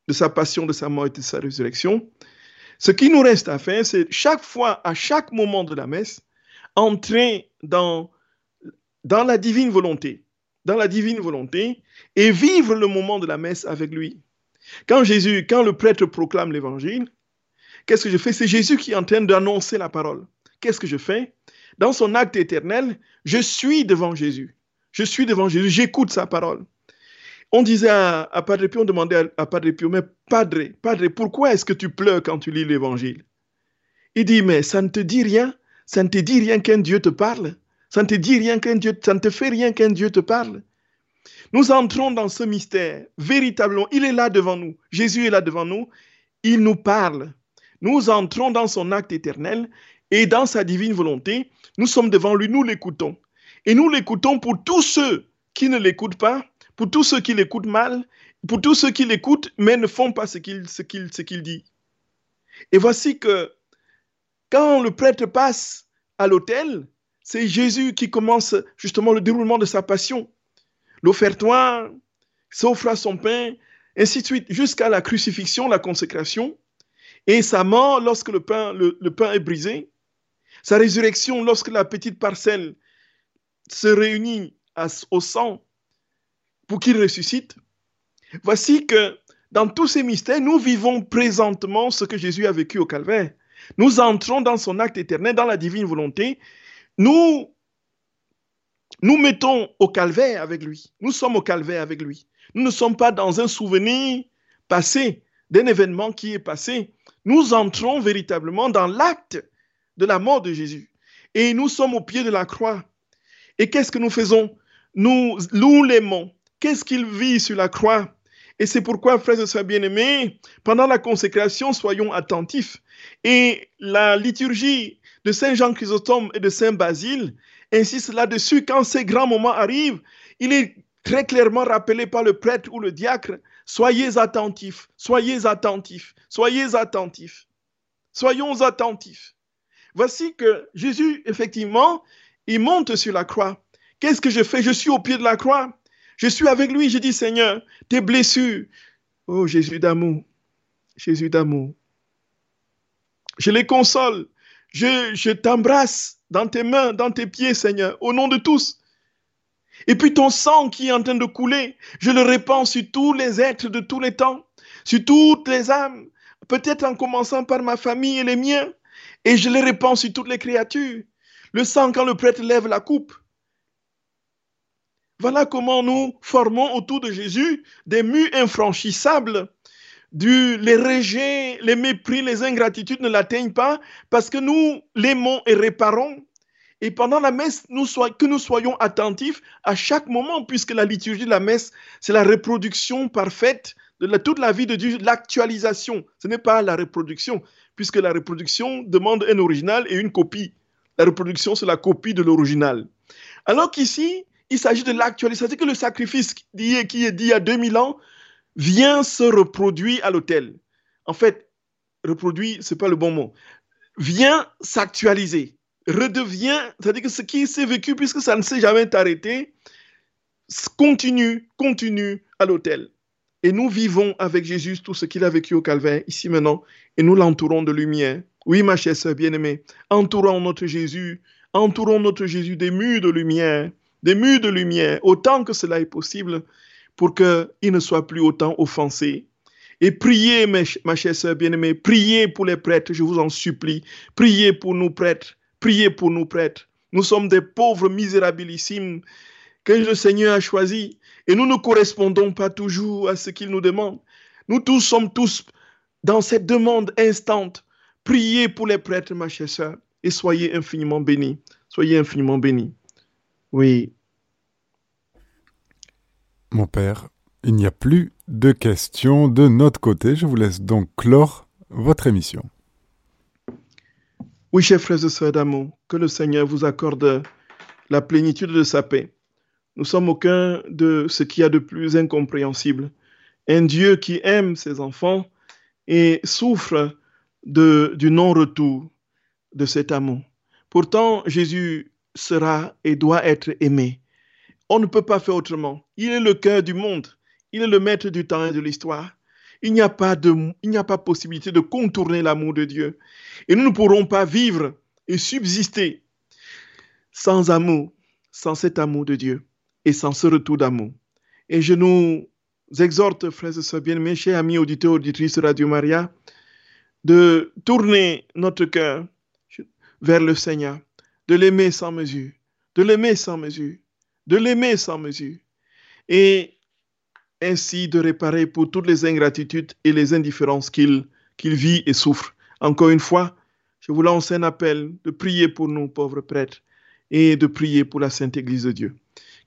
de 0.08 0.12
sa 0.12 0.28
passion, 0.28 0.66
de 0.66 0.74
sa 0.74 0.90
mort 0.90 1.06
et 1.06 1.10
de 1.10 1.22
sa 1.22 1.38
résurrection. 1.38 2.06
Ce 2.78 2.90
qui 2.90 3.08
nous 3.08 3.22
reste 3.22 3.48
à 3.48 3.58
faire, 3.58 3.86
c'est 3.86 4.06
chaque 4.12 4.42
fois, 4.42 4.86
à 4.86 4.92
chaque 4.92 5.32
moment 5.32 5.64
de 5.64 5.74
la 5.74 5.86
messe, 5.86 6.20
entrer 6.76 7.50
dans, 7.62 8.10
dans 9.04 9.24
la 9.24 9.38
divine 9.38 9.70
volonté, 9.70 10.22
dans 10.66 10.76
la 10.76 10.86
divine 10.86 11.20
volonté, 11.20 11.82
et 12.16 12.32
vivre 12.32 12.74
le 12.74 12.88
moment 12.88 13.18
de 13.18 13.26
la 13.26 13.38
messe 13.38 13.64
avec 13.64 13.90
lui. 13.90 14.20
Quand 14.86 15.02
Jésus, 15.02 15.46
quand 15.48 15.62
le 15.62 15.72
prêtre 15.72 16.04
proclame 16.04 16.52
l'évangile, 16.52 17.08
qu'est-ce 17.86 18.04
que 18.04 18.10
je 18.10 18.18
fais? 18.18 18.34
C'est 18.34 18.46
Jésus 18.46 18.76
qui 18.76 18.92
est 18.92 18.96
en 18.96 19.04
train 19.04 19.22
d'annoncer 19.22 19.78
la 19.78 19.88
parole. 19.88 20.26
Qu'est-ce 20.60 20.78
que 20.78 20.86
je 20.86 20.98
fais? 20.98 21.32
Dans 21.78 21.92
son 21.92 22.14
acte 22.14 22.36
éternel, 22.36 22.98
je 23.24 23.38
suis 23.38 23.84
devant 23.84 24.14
Jésus. 24.14 24.56
Je 24.92 25.04
suis 25.04 25.26
devant 25.26 25.48
Jésus, 25.48 25.70
j'écoute 25.70 26.10
sa 26.10 26.26
parole. 26.26 26.64
On 27.52 27.62
disait 27.62 27.88
à, 27.88 28.44
Padre 28.46 28.66
Pio, 28.68 28.82
on 28.82 28.84
demandait 28.84 29.30
à, 29.36 29.46
Padre 29.46 29.70
Pio, 29.70 29.88
mais 29.88 30.02
Padre, 30.28 30.68
Padre, 30.82 31.08
pourquoi 31.08 31.52
est-ce 31.52 31.64
que 31.64 31.72
tu 31.72 31.90
pleures 31.90 32.22
quand 32.22 32.38
tu 32.38 32.50
lis 32.50 32.64
l'évangile? 32.64 33.24
Il 34.14 34.24
dit, 34.24 34.42
mais 34.42 34.62
ça 34.62 34.82
ne 34.82 34.88
te 34.88 35.00
dit 35.00 35.22
rien, 35.22 35.54
ça 35.86 36.02
ne 36.02 36.08
te 36.08 36.18
dit 36.18 36.40
rien 36.40 36.60
qu'un 36.60 36.78
Dieu 36.78 37.00
te 37.00 37.08
parle, 37.08 37.56
ça 37.88 38.02
ne 38.02 38.06
te 38.06 38.14
dit 38.14 38.38
rien 38.38 38.58
qu'un 38.58 38.76
Dieu, 38.76 38.98
ça 39.02 39.14
ne 39.14 39.18
te 39.18 39.30
fait 39.30 39.48
rien 39.48 39.72
qu'un 39.72 39.90
Dieu 39.90 40.10
te 40.10 40.20
parle. 40.20 40.62
Nous 41.52 41.72
entrons 41.72 42.12
dans 42.12 42.28
ce 42.28 42.44
mystère, 42.44 43.06
véritablement, 43.18 43.88
il 43.90 44.04
est 44.04 44.12
là 44.12 44.30
devant 44.30 44.56
nous, 44.56 44.76
Jésus 44.90 45.26
est 45.26 45.30
là 45.30 45.40
devant 45.40 45.64
nous, 45.64 45.88
il 46.42 46.60
nous 46.60 46.76
parle. 46.76 47.32
Nous 47.80 48.10
entrons 48.10 48.50
dans 48.50 48.66
son 48.66 48.92
acte 48.92 49.12
éternel 49.12 49.68
et 50.10 50.26
dans 50.26 50.46
sa 50.46 50.64
divine 50.64 50.92
volonté, 50.92 51.50
nous 51.80 51.86
sommes 51.86 52.10
devant 52.10 52.34
lui, 52.34 52.46
nous 52.46 52.62
l'écoutons. 52.62 53.16
Et 53.64 53.74
nous 53.74 53.88
l'écoutons 53.88 54.38
pour 54.38 54.62
tous 54.62 54.82
ceux 54.82 55.26
qui 55.54 55.70
ne 55.70 55.78
l'écoutent 55.78 56.18
pas, 56.18 56.44
pour 56.76 56.90
tous 56.90 57.04
ceux 57.04 57.20
qui 57.20 57.32
l'écoutent 57.32 57.66
mal, 57.66 58.04
pour 58.46 58.60
tous 58.60 58.74
ceux 58.74 58.90
qui 58.90 59.06
l'écoutent 59.06 59.50
mais 59.56 59.78
ne 59.78 59.86
font 59.86 60.12
pas 60.12 60.26
ce 60.26 60.36
qu'il 60.36 60.62
dit. 61.42 61.64
Et 62.70 62.78
voici 62.78 63.18
que 63.18 63.50
quand 64.50 64.82
le 64.82 64.90
prêtre 64.90 65.24
passe 65.24 65.88
à 66.18 66.26
l'autel, 66.26 66.86
c'est 67.22 67.48
Jésus 67.48 67.94
qui 67.94 68.10
commence 68.10 68.54
justement 68.76 69.12
le 69.12 69.22
déroulement 69.22 69.56
de 69.56 69.66
sa 69.66 69.82
passion. 69.82 70.30
L'offertoire, 71.02 71.90
s'offre 72.50 72.88
à 72.88 72.96
son 72.96 73.16
pain, 73.16 73.54
ainsi 73.96 74.20
de 74.20 74.26
suite, 74.26 74.46
jusqu'à 74.50 74.90
la 74.90 75.00
crucifixion, 75.00 75.66
la 75.66 75.78
consécration, 75.78 76.58
et 77.26 77.40
sa 77.40 77.64
mort 77.64 78.00
lorsque 78.00 78.28
le 78.28 78.40
pain 78.40 79.32
est 79.32 79.38
brisé, 79.38 79.89
sa 80.62 80.78
résurrection 80.78 81.42
lorsque 81.44 81.68
la 81.68 81.84
petite 81.84 82.18
parcelle 82.18 82.74
se 83.70 83.88
réunit 83.88 84.56
au 85.10 85.20
sang 85.20 85.64
pour 86.66 86.80
qu'il 86.80 87.00
ressuscite, 87.00 87.56
voici 88.42 88.86
que 88.86 89.18
dans 89.52 89.68
tous 89.68 89.88
ces 89.88 90.02
mystères, 90.02 90.40
nous 90.40 90.58
vivons 90.58 91.02
présentement 91.02 91.90
ce 91.90 92.04
que 92.04 92.16
Jésus 92.16 92.46
a 92.46 92.52
vécu 92.52 92.78
au 92.78 92.86
calvaire. 92.86 93.32
Nous 93.78 94.00
entrons 94.00 94.40
dans 94.40 94.56
son 94.56 94.78
acte 94.78 94.96
éternel, 94.96 95.34
dans 95.34 95.44
la 95.44 95.56
divine 95.56 95.84
volonté. 95.84 96.38
Nous 96.98 97.52
nous 99.02 99.16
mettons 99.16 99.68
au 99.78 99.88
calvaire 99.88 100.42
avec 100.42 100.62
lui. 100.62 100.92
Nous 101.00 101.12
sommes 101.12 101.36
au 101.36 101.42
calvaire 101.42 101.82
avec 101.82 102.02
lui. 102.02 102.26
Nous 102.54 102.62
ne 102.62 102.70
sommes 102.70 102.96
pas 102.96 103.12
dans 103.12 103.40
un 103.40 103.48
souvenir 103.48 104.24
passé 104.68 105.22
d'un 105.50 105.66
événement 105.66 106.12
qui 106.12 106.34
est 106.34 106.38
passé. 106.38 106.92
Nous 107.24 107.54
entrons 107.54 108.00
véritablement 108.00 108.68
dans 108.68 108.86
l'acte 108.86 109.42
de 110.00 110.06
la 110.06 110.18
mort 110.18 110.40
de 110.40 110.52
Jésus. 110.52 110.90
Et 111.34 111.54
nous 111.54 111.68
sommes 111.68 111.94
au 111.94 112.00
pied 112.00 112.24
de 112.24 112.30
la 112.30 112.46
croix. 112.46 112.82
Et 113.58 113.70
qu'est-ce 113.70 113.92
que 113.92 113.98
nous 113.98 114.10
faisons? 114.10 114.56
Nous, 114.94 115.38
nous 115.52 115.84
l'aimons. 115.84 116.32
Qu'est-ce 116.58 116.84
qu'il 116.84 117.04
vit 117.04 117.38
sur 117.38 117.56
la 117.56 117.68
croix? 117.68 118.12
Et 118.58 118.66
c'est 118.66 118.80
pourquoi, 118.80 119.18
frères 119.18 119.38
et 119.38 119.46
sœurs 119.46 119.64
bien-aimés, 119.64 120.40
pendant 120.64 120.86
la 120.86 120.98
consécration, 120.98 121.72
soyons 121.72 122.12
attentifs. 122.12 122.78
Et 123.24 123.68
la 123.78 124.16
liturgie 124.16 124.98
de 125.24 125.32
Saint 125.32 125.54
Jean 125.54 125.72
Chrysostome 125.72 126.30
et 126.34 126.40
de 126.40 126.48
Saint 126.48 126.72
Basile 126.72 127.34
insiste 127.72 128.12
là-dessus. 128.12 128.64
Quand 128.64 128.84
ces 128.84 129.04
grands 129.04 129.26
moments 129.26 129.52
arrivent, 129.52 130.00
il 130.40 130.52
est 130.52 130.76
très 131.04 131.24
clairement 131.24 131.64
rappelé 131.64 132.06
par 132.06 132.22
le 132.22 132.34
prêtre 132.34 132.72
ou 132.72 132.80
le 132.80 132.90
diacre 132.90 133.32
Soyez 133.66 134.18
attentifs, 134.18 134.88
soyez 134.96 135.46
attentifs, 135.46 136.14
soyez 136.28 136.74
attentifs. 136.74 137.46
Soyons 138.12 138.60
attentifs. 138.62 139.36
Voici 140.00 140.34
que 140.34 140.66
Jésus, 140.72 141.22
effectivement, 141.26 142.02
il 142.46 142.58
monte 142.58 142.96
sur 142.96 143.12
la 143.12 143.24
croix. 143.24 143.62
Qu'est-ce 143.98 144.22
que 144.22 144.30
je 144.30 144.42
fais? 144.42 144.62
Je 144.62 144.70
suis 144.70 144.88
au 144.88 144.98
pied 144.98 145.18
de 145.18 145.22
la 145.22 145.36
croix. 145.36 145.78
Je 146.16 146.26
suis 146.26 146.48
avec 146.48 146.72
lui. 146.72 146.88
Je 146.88 146.96
dis, 146.96 147.12
Seigneur, 147.12 147.60
tes 147.90 148.00
blessures. 148.00 148.64
Oh 149.26 149.46
Jésus 149.46 149.78
d'amour, 149.78 150.24
Jésus 150.96 151.28
d'amour. 151.28 151.74
Je 153.36 153.50
les 153.50 153.66
console. 153.66 154.26
Je, 154.68 155.10
je 155.12 155.32
t'embrasse 155.32 156.16
dans 156.30 156.48
tes 156.48 156.62
mains, 156.62 156.94
dans 156.94 157.10
tes 157.10 157.26
pieds, 157.26 157.52
Seigneur, 157.52 157.98
au 158.00 158.14
nom 158.14 158.26
de 158.26 158.38
tous. 158.38 158.78
Et 159.86 159.96
puis 159.96 160.14
ton 160.14 160.30
sang 160.30 160.70
qui 160.70 160.88
est 160.88 160.92
en 160.92 161.02
train 161.02 161.14
de 161.14 161.26
couler, 161.26 161.76
je 161.98 162.10
le 162.10 162.22
répands 162.22 162.64
sur 162.64 162.84
tous 162.90 163.12
les 163.12 163.38
êtres 163.42 163.68
de 163.68 163.80
tous 163.80 164.00
les 164.00 164.16
temps, 164.16 164.46
sur 164.82 165.04
toutes 165.04 165.46
les 165.46 165.70
âmes, 165.70 166.06
peut-être 166.48 166.84
en 166.84 166.94
commençant 166.94 167.44
par 167.44 167.62
ma 167.62 167.76
famille 167.76 168.20
et 168.20 168.24
les 168.24 168.36
miens, 168.36 168.72
et 169.24 169.36
je 169.36 169.48
le 169.48 169.60
répands 169.60 169.96
sur 169.96 170.12
toutes 170.12 170.28
les 170.28 170.38
créatures. 170.38 171.02
Le 171.52 171.64
sang 171.64 171.92
quand 171.92 172.04
le 172.04 172.14
prêtre 172.14 172.42
lève 172.42 172.66
la 172.66 172.80
coupe. 172.80 173.12
Voilà 175.18 175.44
comment 175.44 175.82
nous 175.82 176.14
formons 176.22 176.74
autour 176.74 177.00
de 177.00 177.10
Jésus 177.10 177.64
des 177.86 178.02
murs 178.02 178.30
infranchissables. 178.32 179.48
Du, 180.12 180.56
les 180.56 180.76
rejets, 180.76 181.58
les 181.62 181.76
mépris, 181.76 182.22
les 182.22 182.42
ingratitudes 182.42 183.00
ne 183.00 183.08
l'atteignent 183.08 183.52
pas 183.52 183.80
parce 184.08 184.28
que 184.28 184.38
nous 184.38 184.80
l'aimons 184.96 185.40
et 185.46 185.54
réparons. 185.54 186.24
Et 186.80 186.90
pendant 186.90 187.20
la 187.20 187.30
messe, 187.30 187.64
nous 187.68 187.84
que 188.18 188.26
nous 188.26 188.38
soyons 188.38 188.74
attentifs 188.76 189.42
à 189.64 189.74
chaque 189.74 190.06
moment, 190.06 190.44
puisque 190.44 190.72
la 190.72 190.86
liturgie 190.86 191.26
de 191.26 191.30
la 191.30 191.38
messe, 191.38 191.72
c'est 192.00 192.14
la 192.14 192.24
reproduction 192.24 193.08
parfaite 193.08 193.74
de 194.00 194.16
toute 194.16 194.38
la 194.38 194.50
vie 194.50 194.66
de 194.66 194.76
Dieu, 194.76 194.96
l'actualisation. 194.98 196.04
Ce 196.18 196.26
n'est 196.26 196.38
pas 196.38 196.62
la 196.62 196.74
reproduction, 196.74 197.42
puisque 197.76 197.96
la 197.96 198.12
reproduction 198.12 198.82
demande 198.82 199.24
un 199.28 199.38
original 199.38 199.86
et 199.88 199.96
une 199.96 200.12
copie. 200.12 200.52
La 200.98 201.04
reproduction, 201.04 201.54
c'est 201.54 201.66
la 201.66 201.76
copie 201.76 202.14
de 202.14 202.22
l'original. 202.22 202.86
Alors 203.46 203.70
qu'ici, 203.70 204.24
il 204.50 204.58
s'agit 204.58 204.84
de 204.84 204.92
l'actualisation, 204.92 205.48
c'est 205.48 205.56
que 205.56 205.64
le 205.64 205.74
sacrifice 205.74 206.34
qui 206.34 206.76
est 206.76 207.12
dit 207.12 207.24
il 207.24 207.26
y 207.26 207.32
a 207.32 207.40
2000 207.40 207.76
ans 207.76 207.98
vient 208.56 209.02
se 209.02 209.22
reproduire 209.22 210.04
à 210.04 210.10
l'autel. 210.10 210.58
En 211.06 211.12
fait, 211.12 211.48
reproduit, 212.04 212.58
c'est 212.60 212.76
pas 212.76 212.88
le 212.88 212.96
bon 212.96 213.10
mot. 213.10 213.32
Vient 213.96 214.46
s'actualiser 214.60 215.56
redevient, 215.86 216.60
c'est-à-dire 216.80 217.02
que 217.02 217.08
ce 217.08 217.22
qui 217.22 217.46
s'est 217.46 217.66
vécu, 217.66 217.94
puisque 217.94 218.20
ça 218.20 218.36
ne 218.36 218.42
s'est 218.42 218.60
jamais 218.60 218.94
arrêté, 218.94 219.54
continue, 220.76 221.48
continue 221.56 222.24
à 222.38 222.46
l'autel. 222.46 222.90
Et 223.42 223.52
nous 223.52 223.68
vivons 223.68 224.14
avec 224.18 224.44
Jésus 224.44 224.80
tout 224.80 224.94
ce 224.94 225.06
qu'il 225.06 225.24
a 225.24 225.30
vécu 225.30 225.54
au 225.54 225.62
calvaire, 225.62 226.02
ici 226.06 226.28
maintenant, 226.28 226.62
et 226.96 227.02
nous 227.02 227.14
l'entourons 227.14 227.62
de 227.62 227.72
lumière. 227.72 228.22
Oui, 228.46 228.62
ma 228.62 228.76
chère 228.76 228.96
sœur 228.96 229.14
bien-aimée, 229.14 229.62
entourons 229.90 230.40
notre 230.40 230.66
Jésus, 230.66 231.20
entourons 231.52 232.00
notre 232.00 232.26
Jésus 232.26 232.56
des 232.56 232.70
murs 232.70 233.00
de 233.00 233.10
lumière, 233.10 233.70
des 234.02 234.14
murs 234.14 234.40
de 234.40 234.48
lumière, 234.48 234.98
autant 235.02 235.44
que 235.44 235.52
cela 235.52 235.80
est 235.80 235.86
possible, 235.86 236.42
pour 236.96 237.14
qu'il 237.14 237.72
ne 237.72 237.80
soit 237.80 238.06
plus 238.06 238.20
autant 238.20 238.54
offensé. 238.58 239.26
Et 239.80 239.90
priez, 239.90 240.46
ma 240.46 240.94
chère 240.94 241.14
sœur 241.14 241.36
bien-aimée, 241.36 241.74
priez 241.74 242.28
pour 242.28 242.44
les 242.44 242.56
prêtres, 242.56 242.92
je 242.92 243.02
vous 243.02 243.18
en 243.18 243.30
supplie. 243.30 243.82
Priez 244.14 244.52
pour 244.52 244.74
nous 244.74 244.90
prêtres, 244.90 245.38
Priez 245.60 245.90
pour 245.90 246.10
nous 246.10 246.24
prêtres. 246.24 246.68
Nous 246.92 247.02
sommes 247.02 247.28
des 247.28 247.42
pauvres 247.42 247.90
misérabilissimes 247.90 249.02
que 249.64 249.74
le 249.74 249.94
Seigneur 249.94 250.34
a 250.34 250.40
choisis 250.40 250.96
et 251.26 251.34
nous 251.34 251.46
ne 251.46 251.56
correspondons 251.56 252.32
pas 252.32 252.50
toujours 252.50 253.08
à 253.08 253.16
ce 253.16 253.30
qu'il 253.30 253.50
nous 253.50 253.60
demande. 253.60 253.98
Nous 254.48 254.60
tous 254.60 254.80
sommes 254.80 255.12
tous 255.12 255.44
dans 256.04 256.20
cette 256.20 256.46
demande 256.46 256.92
instante. 256.98 257.64
Priez 258.04 258.48
pour 258.48 258.66
les 258.66 258.78
prêtres, 258.78 259.14
ma 259.14 259.28
chère 259.28 259.48
sœur, 259.48 259.76
et 260.02 260.10
soyez 260.10 260.54
infiniment 260.54 261.00
bénis. 261.00 261.38
Soyez 261.68 261.98
infiniment 261.98 262.38
bénis. 262.38 262.74
Oui. 263.52 263.92
Mon 266.52 266.66
Père, 266.66 267.08
il 267.44 267.54
n'y 267.54 267.66
a 267.66 267.70
plus 267.70 268.12
de 268.28 268.52
questions 268.52 269.28
de 269.28 269.48
notre 269.48 269.80
côté. 269.80 270.16
Je 270.16 270.26
vous 270.26 270.36
laisse 270.36 270.60
donc 270.60 270.88
clore 270.96 271.46
votre 271.68 272.06
émission. 272.06 272.42
Oui, 274.52 274.62
chers 274.62 274.80
frères 274.80 275.04
et 275.04 275.08
sœurs 275.08 275.30
d'amour, 275.30 275.78
que 275.86 275.96
le 275.96 276.08
Seigneur 276.08 276.44
vous 276.44 276.64
accorde 276.64 277.22
la 277.88 278.00
plénitude 278.00 278.50
de 278.50 278.64
sa 278.64 278.82
paix. 278.82 279.14
Nous 279.80 279.86
sommes 279.86 280.10
au 280.10 280.14
cœur 280.14 280.62
de 280.68 281.06
ce 281.08 281.22
qu'il 281.22 281.40
y 281.40 281.44
a 281.44 281.48
de 281.48 281.58
plus 281.58 281.96
incompréhensible. 281.96 282.90
Un 283.48 283.62
Dieu 283.62 283.96
qui 283.96 284.20
aime 284.24 284.54
ses 284.54 284.78
enfants 284.78 285.26
et 285.88 286.20
souffre 286.22 286.98
du 287.46 288.10
non-retour 288.10 288.90
de 289.54 289.64
cet 289.64 289.90
amour. 289.90 290.20
Pourtant, 290.68 291.22
Jésus 291.24 291.92
sera 292.14 292.74
et 292.84 292.94
doit 292.94 293.24
être 293.24 293.56
aimé. 293.60 294.00
On 294.68 294.80
ne 294.80 294.84
peut 294.84 295.00
pas 295.00 295.18
faire 295.18 295.36
autrement. 295.36 295.82
Il 295.96 296.10
est 296.10 296.20
le 296.20 296.34
cœur 296.34 296.62
du 296.62 296.74
monde. 296.74 297.06
Il 297.50 297.62
est 297.62 297.66
le 297.66 297.80
maître 297.80 298.10
du 298.10 298.26
temps 298.26 298.44
et 298.44 298.52
de 298.52 298.60
l'histoire. 298.60 299.16
Il 299.62 299.72
n'y 299.72 299.80
a 299.80 299.88
pas 299.88 300.14
de, 300.14 300.52
il 300.62 300.68
n'y 300.68 300.76
a 300.76 300.84
pas 300.84 300.98
possibilité 300.98 301.52
de 301.52 301.60
contourner 301.60 302.20
l'amour 302.20 302.52
de 302.52 302.66
Dieu. 302.66 302.98
Et 303.48 303.54
nous 303.54 303.64
ne 303.64 303.72
pourrons 303.72 304.04
pas 304.04 304.26
vivre 304.26 304.74
et 305.08 305.16
subsister 305.16 306.02
sans 307.12 307.50
amour, 307.50 307.94
sans 308.30 308.54
cet 308.54 308.78
amour 308.78 309.06
de 309.06 309.16
Dieu 309.16 309.42
et 309.84 309.92
sans 309.92 310.12
ce 310.12 310.26
retour 310.26 310.56
d'amour. 310.56 310.92
Et 311.48 311.62
je 311.62 311.74
nous 311.74 312.28
exhorte, 312.78 313.30
frères 313.30 313.58
et 313.58 313.62
sœurs 313.62 313.80
bien-aimés, 313.80 314.14
chers 314.14 314.38
amis 314.38 314.58
auditeurs, 314.58 314.92
auditrices 314.92 315.38
Radio 315.38 315.66
Maria, 315.66 316.12
de 317.04 317.52
tourner 317.64 318.26
notre 318.34 318.66
cœur 318.66 319.06
vers 320.00 320.20
le 320.20 320.34
Seigneur, 320.34 320.78
de 321.28 321.34
l'aimer 321.34 321.70
sans 321.70 321.92
mesure, 321.92 322.30
de 322.74 322.82
l'aimer 322.82 323.16
sans 323.16 323.36
mesure, 323.36 323.76
de 324.26 324.36
l'aimer 324.36 324.76
sans 324.76 324.98
mesure. 324.98 325.36
Et 326.08 326.54
ainsi 327.42 327.88
de 327.88 327.98
réparer 327.98 328.46
pour 328.46 328.70
toutes 328.70 328.86
les 328.86 329.04
ingratitudes 329.04 329.72
et 329.84 329.92
les 329.92 330.12
indifférences 330.12 330.70
qu'il 330.70 331.06
vit 331.38 331.82
et 331.86 331.92
souffre. 331.92 332.34
Encore 332.60 332.90
une 332.90 333.00
fois, 333.00 333.36
je 333.80 333.92
vous 333.92 334.02
lance 334.02 334.30
un 334.30 334.42
appel 334.42 334.92
de 335.04 335.10
prier 335.10 335.48
pour 335.48 335.68
nous, 335.68 335.88
pauvres 335.88 336.20
prêtres, 336.20 336.62
et 337.10 337.36
de 337.36 337.46
prier 337.46 337.84
pour 337.84 337.98
la 338.00 338.10
Sainte 338.10 338.36
Église 338.36 338.64
de 338.64 338.72
Dieu. 338.72 338.94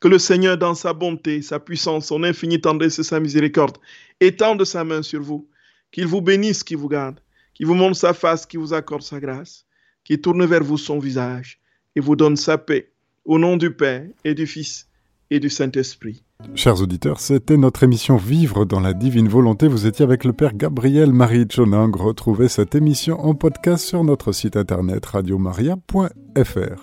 Que 0.04 0.10
le 0.10 0.20
Seigneur, 0.20 0.58
dans 0.58 0.76
sa 0.76 0.92
bonté, 0.92 1.42
sa 1.42 1.62
puissance, 1.62 2.08
son 2.08 2.26
infinie 2.26 2.60
tendresse 2.60 3.00
et 3.00 3.04
sa 3.04 3.22
miséricorde, 3.22 3.78
étende 4.20 4.66
sa 4.66 4.84
main 4.84 5.02
sur 5.02 5.22
vous, 5.22 5.48
qu'il 5.94 6.08
vous 6.08 6.20
bénisse, 6.20 6.66
qu'il 6.66 6.76
vous 6.76 6.90
garde, 6.90 7.22
qu'il 7.54 7.68
vous 7.68 7.74
montre 7.74 7.96
sa 7.96 8.14
face, 8.14 8.46
qu'il 8.46 8.60
vous 8.60 8.74
accorde 8.74 9.02
sa 9.02 9.22
grâce, 9.22 9.66
qu'il 10.04 10.20
tourne 10.20 10.44
vers 10.46 10.62
vous 10.62 10.78
son 10.78 11.00
visage 11.00 11.62
et 11.96 12.02
vous 12.02 12.18
donne 12.18 12.36
sa 12.36 12.58
paix, 12.58 12.92
au 13.24 13.40
nom 13.40 13.56
du 13.56 13.72
Père 13.72 14.06
et 14.26 14.34
du 14.34 14.46
Fils 14.46 14.90
et 15.32 15.40
du 15.40 15.50
Saint-Esprit. 15.50 16.22
Chers 16.54 16.82
auditeurs, 16.82 17.22
c'était 17.22 17.56
notre 17.56 17.84
émission 17.84 18.18
Vivre 18.18 18.66
dans 18.66 18.82
la 18.82 18.92
divine 18.92 19.30
volonté. 19.30 19.70
Vous 19.70 19.88
étiez 19.88 20.04
avec 20.04 20.26
le 20.26 20.34
Père 20.34 20.54
Gabriel 20.54 21.14
Marie 21.14 21.48
Chonang. 21.50 21.96
Retrouvez 21.96 22.50
cette 22.50 22.76
émission 22.76 23.22
en 23.22 23.36
podcast 23.36 23.86
sur 23.86 24.04
notre 24.04 24.34
site 24.34 24.58
internet 24.58 25.06
radiomaria.fr. 25.06 26.82